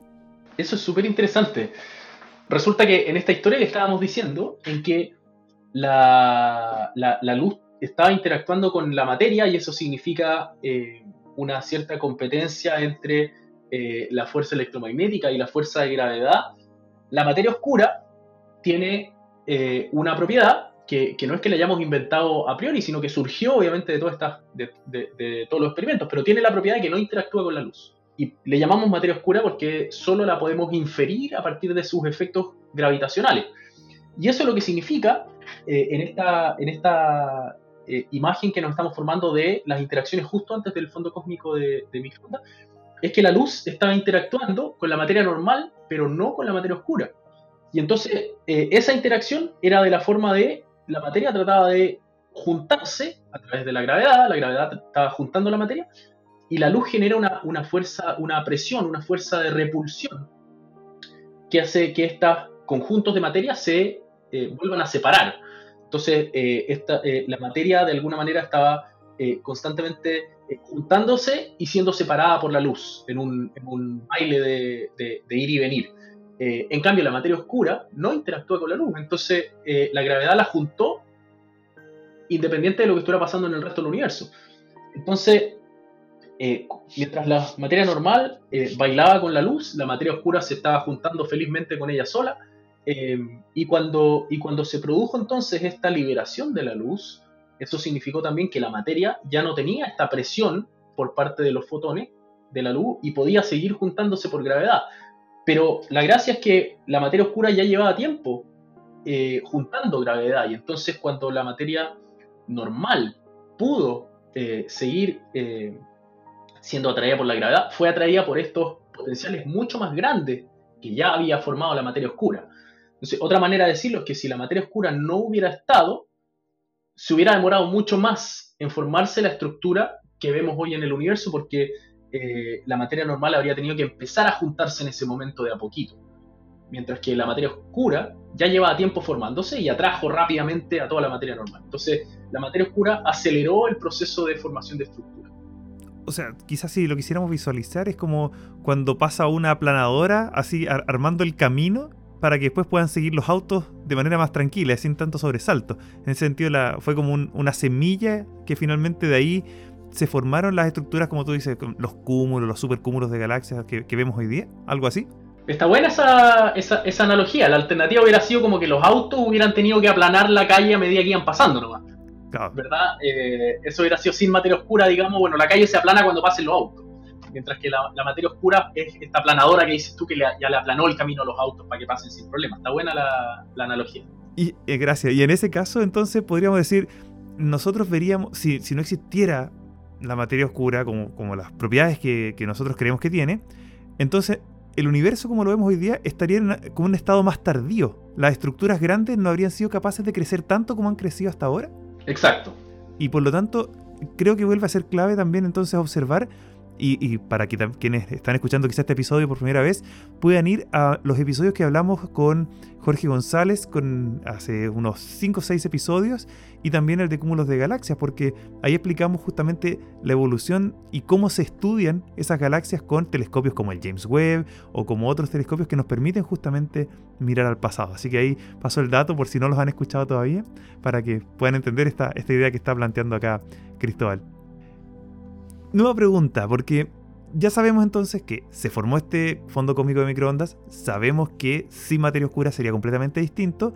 Eso 0.59 0.75
es 0.75 0.83
súper 0.83 1.07
interesante. 1.07 1.73
Resulta 2.49 2.85
que 2.85 3.09
en 3.09 3.17
esta 3.17 3.31
historia 3.31 3.57
que 3.57 3.67
estábamos 3.67 4.01
diciendo, 4.01 4.59
en 4.65 4.83
que 4.83 5.15
la, 5.73 6.91
luz 7.23 7.59
estaba 7.81 8.11
interactuando 8.11 8.73
con 8.73 8.93
la 8.93 9.05
materia 9.05 9.47
y 9.47 9.55
eso 9.55 9.73
significa 9.73 10.51
eh, 10.65 11.05
una 11.37 11.63
cierta 11.63 11.97
competencia 11.97 12.81
entre 12.81 13.46
eh, 13.71 14.09
la 14.11 14.27
fuerza 14.27 14.55
electromagnética 14.55 15.31
y 15.31 15.39
la 15.39 15.47
fuerza 15.47 15.83
de 15.83 15.93
gravedad, 15.93 16.41
la 17.11 17.25
materia 17.25 17.51
oscura 17.51 18.05
tiene 18.63 19.13
eh, 19.47 19.89
una 19.93 20.17
propiedad 20.17 20.71
que, 20.87 21.17
no 21.27 21.35
es 21.35 21.41
que 21.41 21.49
la 21.49 21.57
hayamos 21.57 21.81
inventado 21.81 22.49
a 22.49 22.57
priori, 22.57 22.81
sino 22.81 23.01
que 23.01 23.09
surgió 23.09 23.57
obviamente 23.57 23.93
de, 23.93 23.99
todas 23.99 24.41
de, 24.55 24.71
de 24.87 25.47
todos 25.51 25.61
los 25.61 25.71
experimentos, 25.71 26.07
pero 26.09 26.23
tiene 26.23 26.41
la 26.41 26.53
propiedad 26.53 26.77
de 26.77 26.83
que 26.83 26.91
no 26.91 26.99
interactúa 26.99 27.43
con 27.43 27.55
la 27.55 27.61
luz 27.61 27.97
y 28.17 28.33
le 28.45 28.59
llamamos 28.59 28.89
materia 28.89 29.17
oscura 29.17 29.43
porque 29.43 29.89
solo 29.91 30.25
la 30.25 30.39
podemos 30.39 30.73
inferir 30.73 31.37
a 31.37 31.43
partir 31.43 31.75
de 31.75 31.85
sus 31.85 32.07
efectos 32.07 32.51
gravitacionales. 32.73 33.47
Y 34.19 34.29
eso 34.29 34.43
es 34.43 34.49
lo 34.49 34.55
que 34.55 34.61
significa 34.61 35.27
eh, 35.67 35.89
en 35.91 36.01
esta, 36.01 36.57
en 36.59 36.69
esta 36.69 37.57
eh, 37.87 38.07
imagen 38.11 38.53
que 38.53 38.61
nos 38.61 38.71
estamos 38.71 38.95
formando 38.95 39.33
de 39.33 39.63
las 39.67 39.81
interacciones 39.81 40.27
justo 40.27 40.55
antes 40.55 40.73
del 40.73 40.89
fondo 40.89 41.13
cósmico 41.13 41.55
de, 41.55 41.85
de 41.93 42.01
microondas, 42.01 42.43
es 43.03 43.13
que 43.13 43.23
la 43.23 43.31
luz 43.31 43.67
estaba 43.67 43.95
interactuando 43.95 44.77
con 44.79 44.89
la 44.91 44.97
materia 44.97 45.23
normal, 45.23 45.73
pero 45.89 46.09
no 46.09 46.35
con 46.35 46.47
la 46.47 46.53
materia 46.53 46.77
oscura. 46.77 47.11
Y 47.73 47.81
entonces 47.81 48.31
eh, 48.47 48.69
esa 48.73 48.93
interacción 48.93 49.53
era 49.63 49.83
de 49.83 49.91
la 49.91 50.01
forma 50.01 50.33
de 50.33 50.65
la 50.87 51.01
materia 51.01 51.33
trataba 51.33 51.69
de 51.69 52.01
juntarse 52.33 53.19
a 53.33 53.39
través 53.39 53.65
de 53.65 53.73
la 53.73 53.83
gravedad, 53.83 54.29
la 54.29 54.37
gravedad 54.37 54.73
estaba 54.73 55.11
juntando 55.11 55.51
la 55.51 55.57
materia, 55.57 55.89
y 56.49 56.59
la 56.59 56.71
luz 56.71 56.89
genera 56.89 57.17
una, 57.17 57.65
fuerza, 57.65 58.17
una 58.19 58.45
presión, 58.45 58.87
una 58.87 59.03
fuerza 59.03 59.41
de 59.41 59.51
repulsión 59.51 60.29
que 61.51 61.61
hace 61.61 61.93
que 61.93 62.05
estos 62.05 62.39
conjuntos 62.67 63.15
de 63.15 63.21
materia 63.21 63.55
se 63.55 64.01
eh, 64.31 64.55
vuelvan 64.57 64.81
a 64.81 64.87
separar. 64.87 65.41
Entonces, 65.85 66.31
eh, 66.33 67.25
la 67.27 67.39
materia 67.39 67.85
de 67.85 67.93
alguna 67.93 68.17
manera 68.17 68.43
estaba 68.43 68.93
constantemente 69.43 70.36
juntándose 70.63 71.55
y 71.59 71.67
siendo 71.67 71.93
separada 71.93 72.41
por 72.41 72.53
la 72.53 72.61
luz 72.61 73.05
en 73.09 73.19
un, 73.19 74.07
baile 74.07 74.41
de, 74.97 75.23
ir 75.31 75.51
y 75.51 75.59
venir. 75.59 75.91
en 76.39 76.81
cambio, 76.81 77.03
la 77.05 77.11
materia 77.11 77.37
oscura 77.37 77.89
no 77.93 78.13
interactúa 78.13 78.61
con 78.61 78.71
la 78.71 78.77
luz, 78.77 78.95
entonces 78.97 79.53
la 79.93 80.03
gravedad 80.03 80.37
la 80.37 80.45
juntó 80.45 81.03
independiente 82.29 82.83
de 82.83 82.89
lo 82.89 82.95
que 82.95 83.01
estuviera 83.01 83.21
pasando 83.21 83.49
en 83.49 83.55
el 83.55 83.63
resto 83.63 83.81
del 83.81 83.89
universo. 83.89 84.31
Entonces, 84.95 85.55
eh, 86.39 86.69
mientras 86.97 87.27
la 87.27 87.49
materia 87.57 87.85
normal 87.85 88.41
eh, 88.51 88.75
bailaba 88.77 89.21
con 89.21 89.33
la 89.33 89.43
luz, 89.43 89.75
la 89.75 89.87
materia 89.87 90.15
oscura 90.15 90.41
se 90.41 90.55
estaba 90.55 90.81
juntando 90.81 91.25
felizmente 91.25 91.79
con 91.79 91.91
ella 91.91 92.05
sola. 92.05 92.39
Eh, 92.85 93.19
y, 93.55 93.67
cuando, 93.67 94.27
y 94.31 94.39
cuando 94.39 94.65
se 94.65 94.79
produjo 94.79 95.19
entonces 95.19 95.63
esta 95.63 95.91
liberación 95.91 96.55
de 96.55 96.63
la 96.63 96.75
luz, 96.75 97.23
eso 97.59 97.79
significó 97.79 98.23
también 98.23 98.51
que 98.51 98.61
la 98.61 98.71
materia 98.71 99.19
ya 99.25 99.43
no 99.43 99.55
tenía 99.55 99.87
esta 99.87 100.09
presión 100.09 100.69
por 100.95 101.15
parte 101.15 101.43
de 101.43 101.53
los 101.53 101.67
fotones 101.69 102.11
de 102.51 102.63
la 102.63 102.73
luz 102.73 102.99
y 103.03 103.11
podía 103.11 103.43
seguir 103.43 103.73
juntándose 103.73 104.29
por 104.29 104.43
gravedad. 104.43 104.83
Pero 105.45 105.81
la 105.91 106.03
gracia 106.03 106.35
es 106.35 106.39
que 106.41 106.79
la 106.87 107.01
materia 107.01 107.27
oscura 107.27 107.51
ya 107.51 107.65
llevaba 107.65 107.95
tiempo 107.95 108.45
juntando 109.45 110.01
gravedad 110.01 110.51
y 110.51 110.55
entonces 110.55 110.99
cuando 110.99 111.31
la 111.31 111.45
materia 111.45 111.95
normal 112.49 113.17
pudo 113.57 114.11
seguir 114.67 115.23
siendo 116.61 116.91
atraída 116.91 117.17
por 117.17 117.27
la 117.27 117.37
gravedad, 117.37 117.71
fue 117.71 117.89
atraída 117.89 118.27
por 118.27 118.39
estos 118.39 118.79
potenciales 118.93 119.47
mucho 119.47 119.79
más 119.79 119.95
grandes 119.95 120.47
que 120.83 120.95
ya 120.95 121.15
había 121.15 121.39
formado 121.39 121.75
la 121.75 121.83
materia 121.83 122.09
oscura. 122.09 122.49
Entonces, 122.95 123.21
otra 123.21 123.39
manera 123.39 123.67
de 123.67 123.73
decirlo 123.73 124.01
es 124.01 124.05
que 124.05 124.15
si 124.15 124.27
la 124.27 124.37
materia 124.37 124.65
oscura 124.65 124.91
no 124.91 125.17
hubiera 125.19 125.51
estado, 125.51 126.09
se 126.97 127.15
hubiera 127.15 127.37
demorado 127.37 127.67
mucho 127.67 127.99
más 127.99 128.57
en 128.59 128.71
formarse 128.71 129.23
la 129.23 129.29
estructura 129.29 130.01
que 130.19 130.33
vemos 130.33 130.57
hoy 130.59 130.75
en 130.75 130.83
el 130.83 130.93
universo, 130.93 131.31
porque 131.31 131.71
eh, 132.11 132.63
la 132.67 132.77
materia 132.77 133.05
normal 133.05 133.35
habría 133.35 133.55
tenido 133.55 133.77
que 133.77 133.83
empezar 133.83 134.27
a 134.27 134.33
juntarse 134.33 134.83
en 134.83 134.89
ese 134.89 135.07
momento 135.07 135.45
de 135.45 135.53
a 135.53 135.57
poquito. 135.57 135.97
Mientras 136.71 136.99
que 136.99 137.15
la 137.15 137.27
materia 137.27 137.51
oscura 137.51 138.15
ya 138.35 138.47
llevaba 138.47 138.77
tiempo 138.77 139.01
formándose 139.01 139.61
y 139.61 139.69
atrajo 139.69 140.09
rápidamente 140.09 140.81
a 140.81 140.89
toda 140.89 141.03
la 141.03 141.09
materia 141.09 141.37
normal. 141.37 141.63
Entonces, 141.65 142.09
la 142.33 142.41
materia 142.41 142.67
oscura 142.67 143.03
aceleró 143.05 143.69
el 143.69 143.77
proceso 143.77 144.25
de 144.25 144.37
formación 144.37 144.79
de 144.79 144.85
estructura 144.85 145.27
o 146.07 146.13
sea, 146.13 146.35
quizás 146.47 146.73
si 146.73 146.87
lo 146.87 146.97
quisiéramos 146.97 147.29
visualizar 147.31 147.89
es 147.89 147.97
como 147.97 148.33
cuando 148.63 148.97
pasa 148.97 149.27
una 149.27 149.51
aplanadora 149.51 150.31
así 150.35 150.67
armando 150.69 151.25
el 151.25 151.35
camino 151.35 151.91
para 152.21 152.39
que 152.39 152.45
después 152.45 152.67
puedan 152.67 152.89
seguir 152.89 153.15
los 153.15 153.29
autos 153.29 153.65
de 153.87 153.97
manera 153.97 154.19
más 154.19 154.33
tranquila, 154.33 154.77
sin 154.77 154.97
tanto 154.97 155.19
sobresalto. 155.19 155.79
En 156.05 156.11
ese 156.11 156.27
sentido 156.27 156.51
la, 156.51 156.77
fue 156.81 156.95
como 156.95 157.13
una 157.13 157.53
semilla 157.53 158.27
que 158.45 158.57
finalmente 158.57 159.07
de 159.07 159.15
ahí 159.15 159.45
se 159.91 160.07
formaron 160.07 160.57
las 160.57 160.67
estructuras, 160.67 161.09
como 161.09 161.25
tú 161.25 161.33
dices, 161.33 161.57
los 161.79 161.95
cúmulos, 161.95 162.49
los 162.49 162.61
supercúmulos 162.61 163.11
de 163.11 163.19
galaxias 163.19 163.65
que, 163.65 163.97
vemos 163.97 164.17
hoy 164.19 164.27
día, 164.27 164.49
algo 164.67 164.87
así. 164.87 165.07
Está 165.47 165.67
buena 165.67 165.89
esa, 165.89 166.51
esa, 166.51 167.05
analogía. 167.05 167.49
La 167.49 167.57
alternativa 167.57 168.03
hubiera 168.03 168.21
sido 168.21 168.43
como 168.43 168.59
que 168.59 168.67
los 168.67 168.83
autos 168.83 169.21
hubieran 169.25 169.55
tenido 169.55 169.81
que 169.81 169.89
aplanar 169.89 170.29
la 170.29 170.49
calle 170.49 170.75
a 170.75 170.79
medida 170.79 171.03
que 171.03 171.11
iban 171.11 171.25
pasando 171.25 171.61
nomás. 171.61 171.83
¿Verdad? 172.53 172.99
Eh, 173.03 173.61
eso 173.63 173.83
hubiera 173.83 173.97
sido 173.97 174.13
sin 174.13 174.31
materia 174.31 174.59
oscura, 174.59 174.89
digamos, 174.89 175.19
bueno, 175.21 175.37
la 175.37 175.49
calle 175.49 175.67
se 175.67 175.79
aplana 175.79 176.03
cuando 176.03 176.21
pasen 176.21 176.45
los 176.45 176.55
autos. 176.55 176.86
Mientras 177.37 177.59
que 177.59 177.69
la, 177.69 177.93
materia 178.03 178.31
oscura 178.31 178.73
es 178.75 178.97
esta 178.99 179.19
aplanadora 179.19 179.67
que 179.67 179.73
dices 179.73 179.95
tú 179.95 180.07
que 180.07 180.17
ya 180.17 180.49
le 180.49 180.57
aplanó 180.57 180.89
el 180.89 180.97
camino 180.97 181.21
a 181.21 181.27
los 181.27 181.39
autos 181.39 181.67
para 181.67 181.79
que 181.79 181.85
pasen 181.85 182.11
sin 182.11 182.31
problema. 182.31 182.57
Está 182.57 182.71
buena 182.71 182.95
la, 182.95 183.47
analogía. 183.63 184.05
Y 184.37 184.55
eh, 184.67 184.79
gracias. 184.79 185.13
Y 185.13 185.23
en 185.23 185.29
ese 185.29 185.51
caso, 185.51 185.83
entonces, 185.83 186.23
podríamos 186.23 186.57
decir, 186.57 186.89
nosotros 187.37 187.91
veríamos, 187.91 188.39
si, 188.39 188.61
si 188.61 188.75
no 188.75 188.81
existiera 188.81 189.53
la 190.01 190.17
materia 190.17 190.47
oscura 190.47 190.87
como, 190.87 191.15
como 191.15 191.37
las 191.37 191.53
propiedades 191.53 191.99
que, 191.99 192.33
que, 192.39 192.47
nosotros 192.47 192.75
creemos 192.75 193.03
que 193.03 193.11
tiene, 193.11 193.43
entonces 193.99 194.41
el 194.77 194.89
universo 194.89 195.29
como 195.29 195.45
lo 195.45 195.51
vemos 195.51 195.69
hoy 195.69 195.77
día 195.77 196.01
estaría 196.05 196.39
en 196.39 196.57
como 196.73 196.87
un 196.87 196.95
estado 196.95 197.23
más 197.23 197.43
tardío. 197.43 197.99
Las 198.17 198.33
estructuras 198.33 198.81
grandes 198.81 199.19
no 199.19 199.29
habrían 199.29 199.51
sido 199.51 199.69
capaces 199.69 200.07
de 200.07 200.15
crecer 200.15 200.41
tanto 200.41 200.75
como 200.75 200.89
han 200.89 200.97
crecido 200.97 201.29
hasta 201.29 201.45
ahora. 201.45 201.69
Exacto. 202.07 202.55
Y 202.99 203.11
por 203.11 203.23
lo 203.23 203.31
tanto, 203.31 203.71
creo 204.17 204.37
que 204.37 204.47
vuelve 204.47 204.65
a 204.65 204.71
ser 204.71 204.87
clave 204.87 205.17
también 205.17 205.45
entonces 205.45 205.75
observar 205.75 206.29
y, 206.79 207.19
para 207.19 207.47
que, 207.47 207.57
quienes 207.79 208.11
están 208.13 208.35
escuchando 208.35 208.69
quizá 208.69 208.83
este 208.83 208.93
episodio 208.93 209.29
por 209.29 209.39
primera 209.39 209.63
vez, 209.63 209.85
puedan 210.21 210.47
ir 210.47 210.67
a 210.73 211.01
los 211.03 211.19
episodios 211.19 211.55
que 211.55 211.65
hablamos 211.65 212.09
con 212.11 212.49
Jorge 212.81 213.09
González 213.09 213.67
con 213.67 214.23
hace 214.27 214.69
unos 214.69 215.01
5 215.01 215.41
o 215.41 215.43
6 215.43 215.65
episodios 215.65 216.29
y 216.63 216.71
también 216.71 217.01
el 217.01 217.09
de 217.09 217.19
cúmulos 217.19 217.49
de 217.49 217.57
galaxias, 217.59 217.99
porque 217.99 218.33
ahí 218.63 218.75
explicamos 218.75 219.21
justamente 219.21 219.81
la 220.05 220.13
evolución 220.13 220.77
y 220.93 221.01
cómo 221.01 221.29
se 221.29 221.43
estudian 221.43 222.05
esas 222.17 222.39
galaxias 222.39 222.83
con 222.83 223.11
telescopios 223.11 223.55
como 223.55 223.73
el 223.73 223.81
James 223.83 224.07
Webb 224.07 224.47
o 224.73 224.87
como 224.87 225.09
otros 225.09 225.31
telescopios 225.31 225.67
que 225.67 225.75
nos 225.75 225.87
permiten 225.87 226.23
justamente 226.23 226.89
mirar 227.19 227.47
al 227.47 227.59
pasado. 227.59 227.95
Así 227.95 228.09
que 228.09 228.19
ahí 228.19 228.39
paso 228.61 228.81
el 228.81 228.89
dato 228.89 229.17
por 229.17 229.27
si 229.27 229.41
no 229.41 229.49
los 229.49 229.59
han 229.59 229.69
escuchado 229.69 230.07
todavía, 230.07 230.45
para 230.81 231.03
que 231.03 231.23
puedan 231.39 231.57
entender 231.57 231.89
esta, 231.89 232.13
esta 232.15 232.33
idea 232.35 232.53
que 232.53 232.57
está 232.57 232.75
planteando 232.75 233.17
acá 233.17 233.41
Cristóbal 233.79 234.36
nueva 235.77 235.95
pregunta, 235.95 236.49
porque 236.49 236.89
ya 237.35 237.51
sabemos 237.51 237.85
entonces 237.85 238.23
que 238.23 238.45
se 238.51 238.71
formó 238.71 238.97
este 238.97 239.43
fondo 239.49 239.75
cósmico 239.75 240.01
de 240.01 240.07
microondas, 240.07 240.57
sabemos 240.69 241.29
que 241.39 241.67
sin 241.69 242.01
materia 242.01 242.27
oscura 242.27 242.51
sería 242.51 242.73
completamente 242.73 243.21
distinto. 243.21 243.75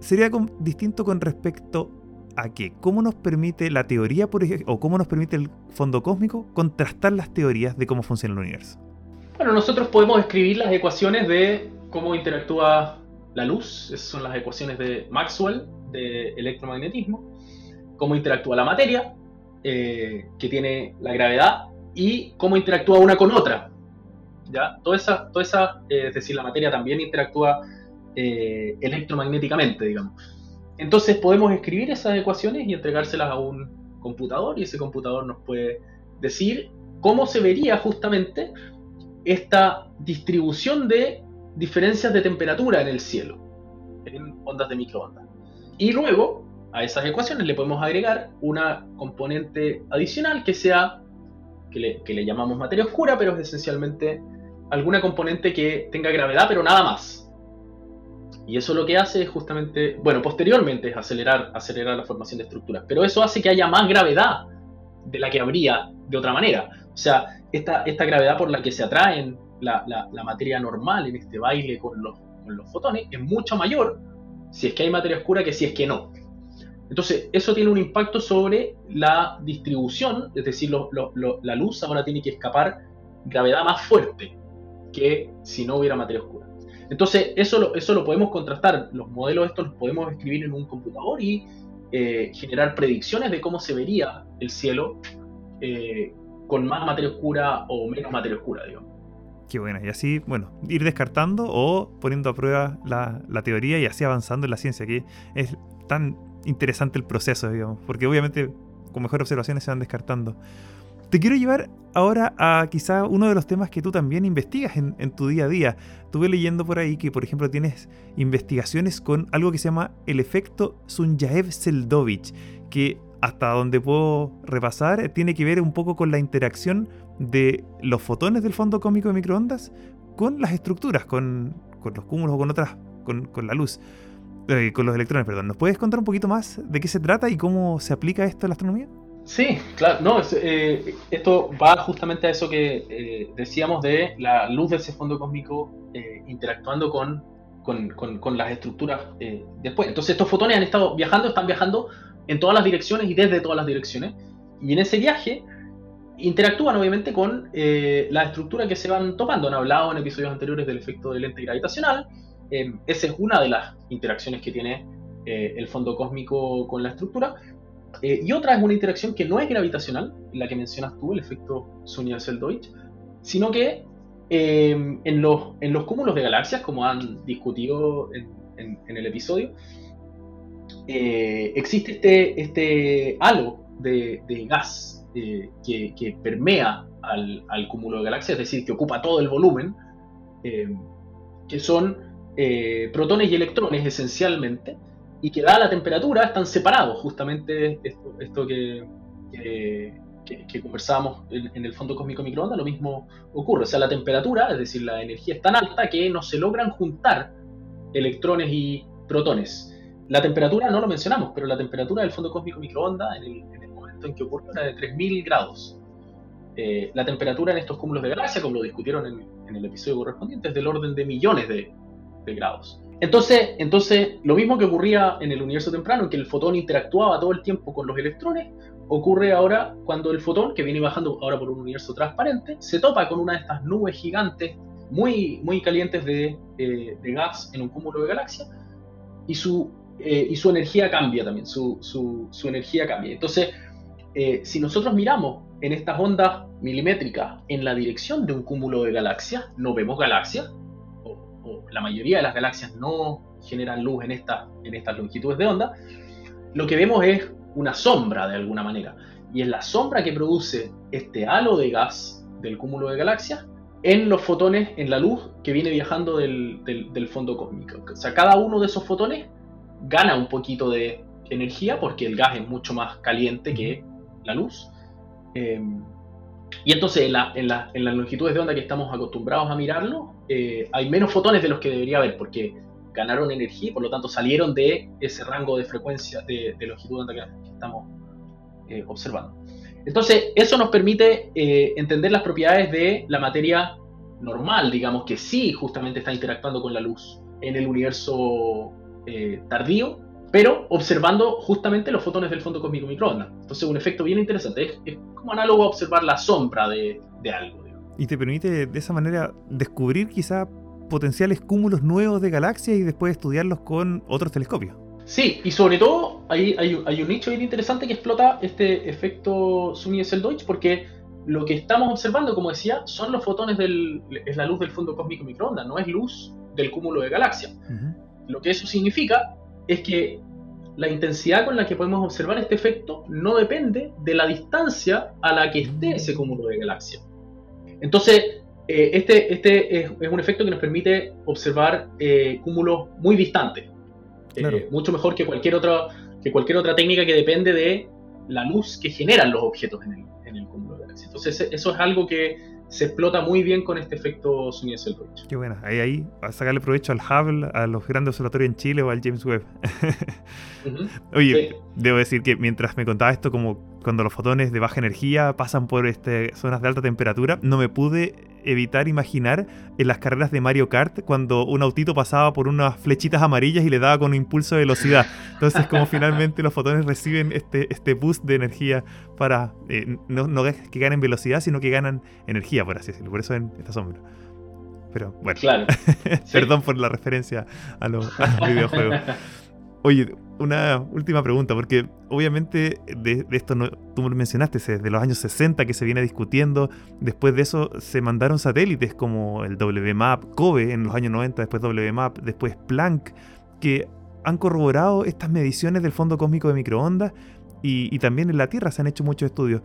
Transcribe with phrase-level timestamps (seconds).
[0.00, 1.90] Sería distinto con respecto
[2.34, 2.72] a qué?
[2.80, 7.12] ¿Cómo nos permite la teoría, por ejemplo, o cómo nos permite el fondo cósmico contrastar
[7.12, 8.78] las teorías de cómo funciona el universo?
[9.36, 12.98] Bueno, nosotros podemos escribir las ecuaciones de cómo interactúa
[13.34, 17.36] la luz, esas son las ecuaciones de Maxwell de electromagnetismo,
[17.98, 19.14] cómo interactúa la materia,
[19.62, 23.70] eh, que tiene la gravedad y cómo interactúa una con otra.
[24.50, 24.78] ¿ya?
[24.82, 27.60] Toda esa, toda esa eh, es decir, la materia también interactúa
[28.16, 30.12] eh, electromagnéticamente, digamos.
[30.78, 35.80] Entonces podemos escribir esas ecuaciones y entregárselas a un computador y ese computador nos puede
[36.20, 36.70] decir
[37.00, 38.52] cómo se vería justamente
[39.24, 41.22] esta distribución de
[41.56, 43.38] diferencias de temperatura en el cielo,
[44.06, 45.24] en ondas de microondas.
[45.76, 51.02] Y luego a esas ecuaciones le podemos agregar una componente adicional que sea,
[51.70, 54.22] que le, llamamos materia oscura, pero es esencialmente
[54.70, 57.28] alguna componente que tenga gravedad, pero nada más.
[58.46, 62.44] Y eso lo que hace es justamente, bueno, posteriormente es acelerar, acelerar la formación de
[62.44, 64.46] estructuras, pero eso hace que haya más gravedad
[65.06, 66.70] de la que habría de otra manera.
[66.92, 69.84] O sea, esta, esta gravedad por la que se atraen la,
[70.24, 74.00] materia normal en este baile con los, con los fotones es mucho mayor
[74.50, 76.12] si es que hay materia oscura que si es que no.
[76.90, 82.30] Entonces, eso tiene un impacto sobre la distribución, es decir, la luz ahora tiene que
[82.30, 82.78] escapar
[83.26, 84.36] gravedad más fuerte
[84.92, 86.48] que si no hubiera materia oscura.
[86.90, 88.90] Entonces, eso lo, eso lo podemos contrastar.
[88.92, 91.46] Los modelos estos los podemos escribir en un computador y
[91.92, 95.00] eh, generar predicciones de cómo se vería el cielo
[95.60, 96.12] eh,
[96.48, 98.90] con más materia oscura o menos materia oscura, digamos.
[99.48, 99.80] Qué buena.
[99.84, 104.46] Y así, bueno, ir descartando o poniendo a prueba la, la, teoría y así avanzando
[104.46, 105.04] en la ciencia, que
[105.36, 105.56] es
[105.88, 108.52] tan interesante el proceso, digamos, porque obviamente
[108.92, 110.36] con mejores observaciones se van descartando.
[111.10, 115.10] Te quiero llevar ahora a quizá uno de los temas que tú también investigas en,
[115.10, 115.76] tu día a día.
[116.04, 120.20] Estuve leyendo por ahí que, por ejemplo, tienes investigaciones con algo que se llama el
[120.20, 122.32] efecto Sunyaev-Seldovich,
[122.70, 128.00] que hasta donde puedo repasar tiene que ver un poco con la interacción de los
[128.00, 129.72] fotones del fondo cósmico de microondas
[130.16, 131.54] con las estructuras, con,
[131.92, 133.80] los cúmulos o con otras, con, con la luz.
[134.48, 135.46] Eh, con los electrones, perdón.
[135.46, 138.46] ¿Nos puedes contar un poquito más de qué se trata y cómo se aplica esto
[138.46, 138.88] a la astronomía?
[139.24, 144.70] Sí, claro, no, eh, esto va justamente a eso que eh, decíamos de la luz
[144.70, 145.72] de ese fondo cósmico
[146.26, 147.22] interactuando con,
[147.64, 149.00] con, las estructuras
[149.62, 149.88] después.
[149.88, 151.88] Entonces estos fotones han estado viajando, están viajando
[152.28, 154.14] en todas las direcciones y desde todas las direcciones.
[154.62, 155.42] Y en ese viaje
[156.16, 159.48] interactúan obviamente con la estructura que se van topando.
[159.48, 162.06] Han hablado en episodios anteriores del efecto de lente gravitacional
[162.50, 164.84] eh, esa es una de las interacciones que tiene
[165.24, 167.36] eh, el fondo cósmico con la estructura.
[168.02, 171.20] Eh, y otra es una interacción que no es gravitacional, la que mencionas tú, el
[171.20, 172.70] efecto Sunyaev-Deutsch,
[173.22, 173.84] sino que
[174.32, 179.52] en, los, en los cúmulos de galaxias, como han discutido en, el episodio,
[180.86, 188.64] existe este, este halo de, gas que, permea al, al, cúmulo de galaxias, es decir,
[188.64, 189.74] que ocupa todo el volumen,
[190.44, 194.76] que son eh, protones y electrones esencialmente,
[195.22, 197.80] y que dada la temperatura están separados, justamente
[198.18, 198.84] esto, que,
[199.32, 204.58] que, conversábamos en, el fondo cósmico microondas, lo mismo ocurre, o sea, la temperatura, es
[204.58, 207.32] decir, la energía es tan alta que no se logran juntar
[207.92, 209.76] electrones y protones.
[210.08, 214.06] La temperatura no lo mencionamos, pero la temperatura del fondo cósmico microondas en el, momento
[214.06, 215.76] en que ocurre era de 3000 grados.
[216.56, 219.98] Eh, la temperatura en estos cúmulos de galaxia, como lo discutieron en, en, el episodio
[219.98, 221.72] correspondiente, es del orden de millones de,
[222.34, 222.80] grados.
[223.00, 227.18] Entonces, entonces, lo mismo que ocurría en el universo temprano, en que el fotón interactuaba
[227.18, 228.48] todo el tiempo con los electrones,
[228.88, 233.08] ocurre ahora cuando el fotón, que viene bajando ahora por un universo transparente, se topa
[233.08, 234.56] con una de estas nubes gigantes
[234.90, 236.36] muy, muy calientes de,
[237.02, 238.50] gas en un cúmulo de galaxias
[239.26, 243.12] y su, eh, y su energía cambia también, su, su, energía cambia.
[243.12, 243.50] Entonces,
[244.14, 248.92] eh, si nosotros miramos en estas ondas milimétricas en la dirección de un cúmulo de
[248.92, 250.52] galaxias, no vemos galaxias,
[251.70, 255.72] la mayoría de las galaxias no generan luz en, esta, en estas longitudes de onda,
[256.54, 258.96] lo que vemos es una sombra de alguna manera.
[259.32, 263.46] Y es la sombra que produce este halo de gas del cúmulo de galaxias
[263.82, 267.82] en los fotones, en la luz que viene viajando del, fondo cósmico.
[267.90, 269.28] O sea, cada uno de esos fotones
[269.82, 273.84] gana un poquito de energía porque el gas es mucho más caliente que
[274.24, 274.68] la luz.
[275.34, 275.62] Eh,
[276.64, 277.48] y entonces en, la, en,
[277.84, 281.58] las longitudes de onda que estamos acostumbrados a mirarlo, eh, hay menos fotones de los
[281.60, 282.54] que debería haber, porque
[282.92, 287.00] ganaron energía y por lo tanto salieron de ese rango de frecuencia de, longitud de
[287.00, 287.86] onda que, estamos
[288.68, 289.42] eh, observando.
[289.86, 293.76] Entonces, eso nos permite eh, entender las propiedades de la materia
[294.20, 298.72] normal, digamos, que sí justamente está interactuando con la luz en el universo
[299.48, 299.98] tardío,
[300.30, 303.28] pero observando justamente los fotones del fondo cósmico microondas.
[303.40, 304.78] Entonces, un efecto bien interesante.
[304.84, 307.00] Es, como análogo a observar la sombra de,
[307.32, 307.64] algo.
[307.98, 310.48] Y te permite de esa manera descubrir quizá
[310.88, 314.76] potenciales cúmulos nuevos de galaxias y después estudiarlos con otros telescopios.
[315.04, 320.44] Sí, y sobre todo hay, hay, un nicho bien interesante que explota este efecto Sunny-Deutsch
[320.46, 320.86] porque
[321.26, 324.02] lo que estamos observando, como decía, son los fotones del.
[324.24, 327.56] es la luz del fondo cósmico microondas, no es luz del cúmulo de galaxias.
[328.28, 329.34] Lo que eso significa
[329.68, 330.20] es que
[330.76, 335.32] la intensidad con la que podemos observar este efecto no depende de la distancia a
[335.32, 337.06] la que esté ese cúmulo de galaxias.
[337.80, 343.64] Entonces, eh, este, este es, un efecto que nos permite observar eh, cúmulos muy distantes.
[344.36, 345.88] Eh, mucho mejor que cualquier, otra,
[346.22, 347.88] que cualquier otra técnica que depende de
[348.28, 351.08] la luz que generan los objetos en el, en el cúmulo de galaxias.
[351.08, 352.36] Entonces, eso es algo que
[352.70, 355.26] se explota muy bien con este efecto Sunny-Selrovich.
[355.28, 358.82] Qué bueno, ahí, ahí, a sacarle provecho al Hubble, a los grandes observatorios en Chile
[358.82, 359.42] o al James Webb.
[361.12, 365.36] Oye, debo decir que mientras me contaba esto, como cuando los fotones de baja energía
[365.36, 369.46] pasan por este, zonas de alta temperatura, no me pude evitar imaginar
[369.78, 373.70] en las carreras de Mario Kart cuando un autito pasaba por unas flechitas amarillas y
[373.70, 375.06] le daba con un impulso de velocidad.
[375.32, 378.84] Entonces, como finalmente los fotones reciben este, este boost de energía
[379.16, 383.10] para eh, no, no, que ganen velocidad, sino que ganan energía, por así decirlo.
[383.10, 384.00] Por eso en esta sombra.
[384.92, 385.66] Pero bueno, claro.
[386.32, 387.46] perdón por la referencia
[387.78, 388.12] a los
[388.46, 389.00] videojuegos.
[389.82, 395.66] Oye, una última pregunta, porque obviamente de, esto no, tú mencionaste, desde los años 60
[395.66, 400.84] que se viene discutiendo, después de eso se mandaron satélites como el WMAP, COBE en
[400.84, 403.12] los años 90, después WMAP, después Planck,
[403.60, 403.86] que
[404.24, 407.12] han corroborado estas mediciones del fondo cósmico de microondas
[407.62, 409.60] y, y también en la Tierra se han hecho muchos estudios.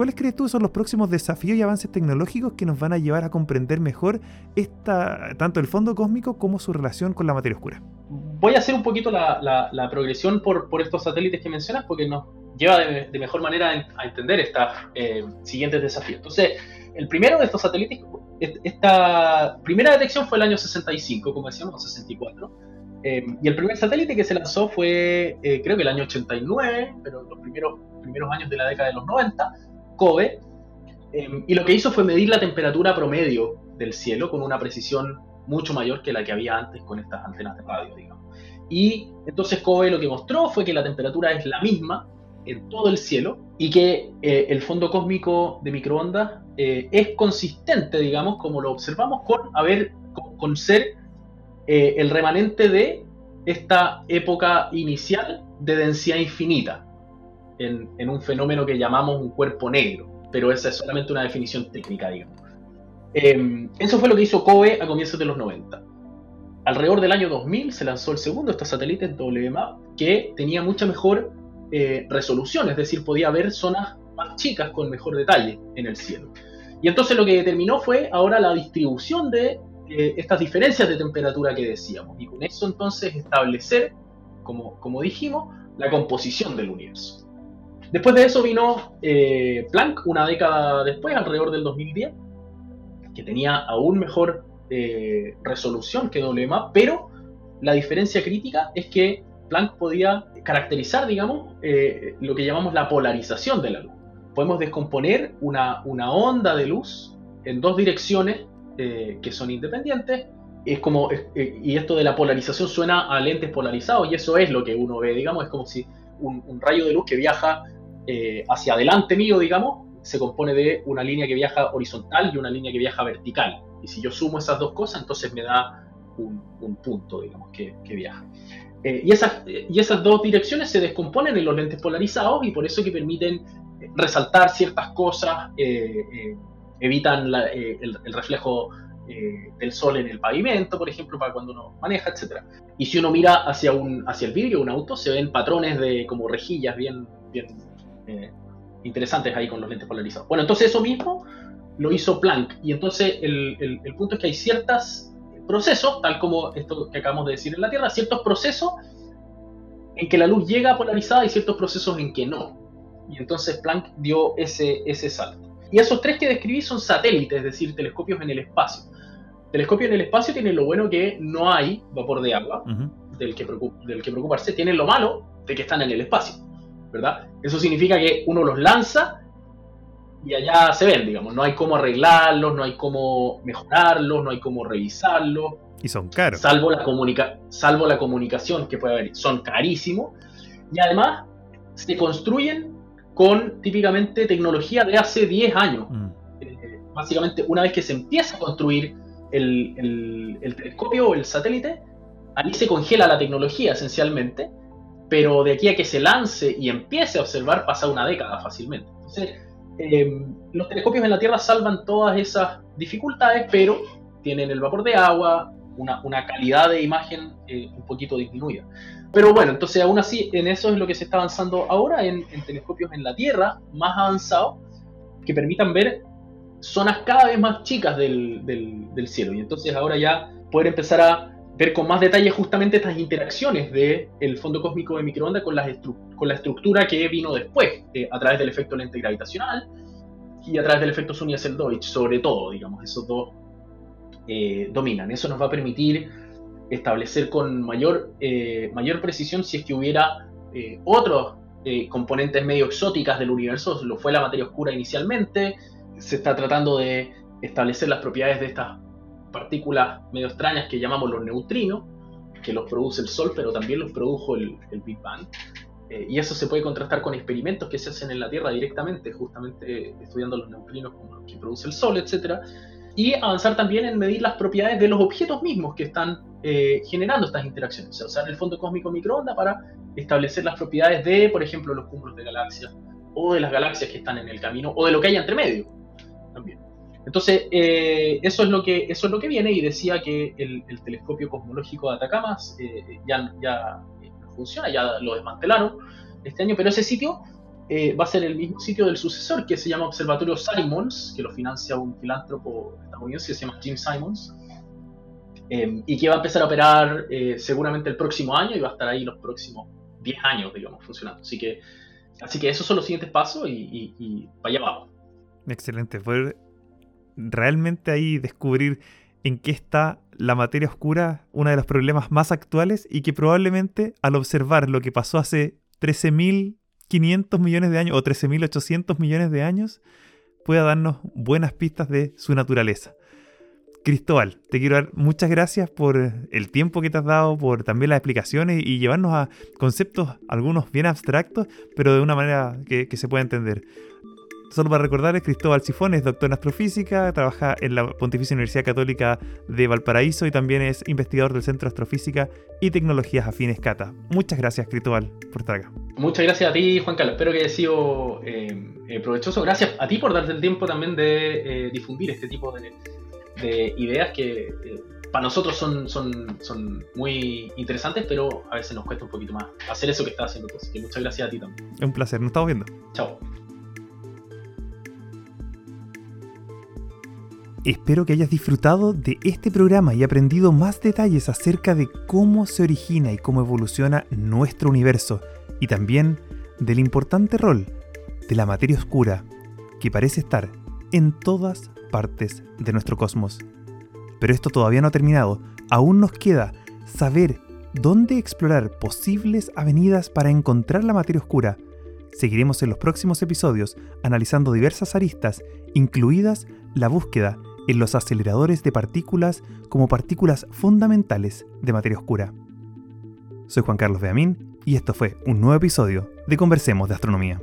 [0.00, 3.22] ¿Cuáles crees tú son los próximos desafíos y avances tecnológicos que nos van a llevar
[3.22, 4.18] a comprender mejor
[4.56, 7.82] esta, tanto el fondo cósmico como su relación con la materia oscura?
[8.08, 12.24] Voy a hacer un poquito la, progresión por, estos satélites que mencionas porque nos
[12.56, 16.16] lleva de, mejor manera a entender estos eh, siguientes desafíos.
[16.16, 16.52] Entonces,
[16.94, 18.00] el primero de estos satélites,
[18.40, 22.50] esta primera detección fue el año 65, como decíamos, 64.
[23.02, 26.94] Eh, y el primer satélite que se lanzó fue, eh, creo que el año 89,
[27.04, 29.52] pero los primeros, primeros años de la década de los 90
[30.00, 30.40] COBE,
[31.12, 35.18] em, y lo que hizo fue medir la temperatura promedio del cielo con una precisión
[35.46, 38.34] mucho mayor que la que había antes con estas antenas de radio, digamos.
[38.70, 42.08] Y entonces COBE lo que mostró fue que la temperatura es la misma
[42.46, 47.98] en todo el cielo y que eh, el fondo cósmico de microondas eh, es consistente,
[47.98, 49.92] digamos, como lo observamos, con, haber,
[50.38, 50.94] con, ser
[51.66, 53.04] eh, el remanente de
[53.44, 56.86] esta época inicial de densidad infinita
[57.60, 62.08] en, un fenómeno que llamamos un cuerpo negro, pero esa es solamente una definición técnica,
[62.08, 62.40] digamos.
[63.12, 65.82] Em, eso fue lo que hizo COBE a comienzos de los 90.
[66.64, 71.32] Alrededor del año 2000 se lanzó el segundo estos satélites WMAP que tenía mucha mejor
[71.72, 76.32] eh, resolución, es decir, podía ver zonas más chicas con mejor detalle en el cielo.
[76.82, 81.54] Y entonces lo que determinó fue ahora la distribución de eh, estas diferencias de temperatura
[81.54, 83.92] que decíamos, y con eso entonces establecer,
[84.44, 87.29] como, como dijimos, la composición del universo.
[87.92, 92.12] Después de eso vino eh, Planck, una década después, alrededor del 2010,
[93.14, 97.10] que tenía aún mejor eh, resolución que WMAP, pero
[97.60, 103.60] la diferencia crítica es que Planck podía caracterizar, digamos, eh, lo que llamamos la polarización
[103.60, 103.92] de la luz.
[104.36, 110.24] Podemos descomponer una, una onda de luz en dos direcciones que son independientes.
[110.64, 114.64] Es como, y esto de la polarización suena a lentes polarizados, y eso es lo
[114.64, 115.84] que uno ve, digamos, es como si
[116.18, 117.62] un rayo de luz que viaja
[118.06, 122.50] eh, hacia adelante mío, digamos, se compone de una línea que viaja horizontal y una
[122.50, 123.62] línea que viaja vertical.
[123.82, 125.86] Y si yo sumo esas dos cosas, entonces me da
[126.16, 128.24] un, punto, digamos, que, viaja.
[128.82, 132.64] Eh, y, esas, y esas dos direcciones se descomponen en los lentes polarizados y por
[132.64, 133.44] eso que permiten
[133.96, 136.36] resaltar ciertas cosas, eh,
[136.80, 138.70] evitan el, reflejo
[139.58, 142.42] del sol en el pavimento, por ejemplo, para cuando uno maneja, etc.
[142.78, 145.78] Y si uno mira hacia, un, hacia el vidrio de un auto, se ven patrones
[145.78, 147.46] de como rejillas bien, bien
[148.10, 148.32] eh,
[148.84, 150.28] interesantes ahí con los lentes polarizados.
[150.28, 151.24] Bueno, entonces eso mismo
[151.78, 152.56] lo hizo Planck.
[152.62, 155.10] Y entonces el, punto es que hay ciertos
[155.46, 158.72] procesos, tal como esto que acabamos de decir en la Tierra, ciertos procesos
[159.96, 162.58] en que la luz llega polarizada y ciertos procesos en que no.
[163.08, 165.56] Y entonces Planck dio ese, ese salto.
[165.72, 168.90] Y esos tres que describí son satélites, es decir, telescopios en el espacio.
[169.52, 172.62] Telescopio en el espacio tiene lo bueno que no hay vapor de agua,
[173.18, 173.44] del, que
[173.86, 176.49] del que preocuparse, tiene lo malo de que están en el espacio.
[176.92, 177.26] ¿Verdad?
[177.42, 179.20] Eso significa que uno los lanza
[180.24, 181.34] y allá se ven, digamos.
[181.34, 185.54] No hay cómo arreglarlos, no hay cómo mejorarlos, no hay cómo revisarlos.
[185.82, 186.40] Y son caros.
[186.40, 186.84] Salvo la,
[187.48, 189.16] salvo la comunicación que puede haber.
[189.16, 190.12] Son carísimos.
[190.72, 191.24] Y además
[191.74, 192.76] se construyen
[193.14, 195.86] con típicamente tecnología de hace 10 años.
[195.88, 196.06] Mm.
[196.42, 198.94] Eh, básicamente, una vez que se empieza a construir
[199.32, 201.80] el, el, el telescopio o el satélite,
[202.34, 204.50] ahí se congela la tecnología esencialmente
[205.10, 208.88] pero de aquí a que se lance y empiece a observar pasa una década fácilmente.
[208.88, 209.34] Entonces,
[209.78, 213.78] eh, los telescopios en la Tierra salvan todas esas dificultades, pero
[214.22, 218.64] tienen el vapor de agua, una, calidad de imagen eh, un poquito disminuida.
[219.12, 222.24] Pero bueno, entonces aún así en eso es lo que se está avanzando ahora, en,
[222.46, 224.58] telescopios en la Tierra más avanzados,
[225.26, 226.04] que permitan ver
[226.60, 229.32] zonas cada vez más chicas del, del cielo.
[229.32, 234.08] Y entonces ahora ya poder empezar a ver con más detalle justamente estas interacciones del
[234.20, 235.54] el fondo cósmico de microondas con,
[236.16, 239.68] con la estructura que vino después, eh, a través del efecto lente gravitacional
[240.46, 243.30] y a través del efecto Sunyaev-Deutsch, sobre todo, digamos, esos dos
[244.26, 245.10] eh, dominan.
[245.10, 246.08] Eso nos va a permitir
[246.70, 250.26] establecer con mayor, eh, mayor precisión si es que hubiera
[250.84, 251.34] otros
[251.90, 255.54] componentes medio exóticas del universo, lo fue la materia oscura inicialmente,
[255.98, 258.78] se está tratando de establecer las propiedades de estas
[259.30, 261.84] partículas medio extrañas que llamamos los neutrinos,
[262.42, 265.26] que los produce el Sol, pero también los produjo el, Big Bang.
[265.88, 269.12] Eh, y eso se puede contrastar con experimentos que se hacen en la Tierra directamente,
[269.12, 272.40] justamente estudiando los neutrinos como los que produce el Sol, etc.
[272.96, 277.26] Y avanzar también en medir las propiedades de los objetos mismos que están eh, generando
[277.26, 277.90] estas interacciones.
[277.90, 279.60] O sea, usar el fondo cósmico microondas para
[279.96, 282.74] establecer las propiedades de, por ejemplo, los cúmulos de galaxias,
[283.14, 285.34] o de las galaxias que están en el camino, o de lo que hay entre
[285.34, 285.66] medio
[286.32, 286.59] también.
[287.06, 290.64] Entonces, eh, eso, es lo que, eso es lo que viene y decía que el,
[290.84, 293.82] telescopio cosmológico de Atacama eh, ya, ya
[294.20, 295.78] no funciona, ya lo desmantelaron
[296.24, 297.20] este año, pero ese sitio
[297.68, 301.22] eh, va a ser el mismo sitio del sucesor que se llama Observatorio Simons, que
[301.22, 304.34] lo financia un filántropo estadounidense que se llama Jim Simons,
[305.52, 307.06] y que va a empezar a operar
[307.38, 309.66] seguramente el próximo año y va a estar ahí los próximos
[310.02, 311.22] 10 años, digamos, funcionando.
[311.22, 311.58] Así que,
[312.20, 314.90] así que esos son los siguientes pasos y, y, y allá vamos.
[315.48, 315.98] Excelente.
[315.98, 316.36] Fue
[317.16, 318.80] realmente ahí descubrir
[319.24, 323.94] en qué está la materia oscura, uno de los problemas más actuales y que probablemente
[324.02, 329.80] al observar lo que pasó hace 13.500 millones de años o 13.800 millones de años,
[330.44, 332.94] pueda darnos buenas pistas de su naturaleza.
[333.82, 337.88] Cristóbal, te quiero dar muchas gracias por el tiempo que te has dado, por también
[337.88, 341.46] las explicaciones y llevarnos a conceptos, algunos bien abstractos,
[341.76, 343.62] pero de una manera que, que se pueda entender.
[344.50, 349.20] Solo para recordarles, Cristóbal Sifón es doctor en astrofísica, trabaja en la Pontificia Universidad Católica
[349.46, 352.28] de Valparaíso y también es investigador del Centro de Astrofísica
[352.60, 353.94] y Tecnologías Afines Cata.
[354.10, 355.72] Muchas gracias, Cristóbal, por estar acá.
[355.96, 357.12] Muchas gracias a ti, Juan Carlos.
[357.12, 359.40] Espero que haya sido eh, eh, provechoso.
[359.42, 362.72] Gracias a ti por darte el tiempo también de eh, difundir este tipo de,
[363.76, 364.52] ideas que
[365.12, 369.44] para nosotros son, son, son muy interesantes, pero a veces nos cuesta un poquito más
[369.70, 370.56] hacer eso que estás haciendo tú.
[370.60, 371.70] Así que muchas gracias a ti también.
[371.80, 372.66] Un placer, nos estamos viendo.
[372.92, 373.18] Chao.
[377.64, 382.62] Espero que hayas disfrutado de este programa y aprendido más detalles acerca de cómo se
[382.62, 385.20] origina y cómo evoluciona nuestro universo
[385.60, 386.18] y también
[386.58, 387.66] del importante rol
[388.26, 389.24] de la materia oscura
[389.78, 390.50] que parece estar
[390.90, 393.40] en todas partes de nuestro cosmos.
[394.20, 396.54] Pero esto todavía no ha terminado, aún nos queda
[396.86, 397.42] saber
[397.74, 401.58] dónde explorar posibles avenidas para encontrar la materia oscura.
[402.12, 405.42] Seguiremos en los próximos episodios analizando diversas aristas,
[405.74, 412.32] incluidas la búsqueda en los aceleradores de partículas como partículas fundamentales de materia oscura.
[413.46, 417.40] Soy Juan Carlos Beamín y esto fue un nuevo episodio de Conversemos de Astronomía.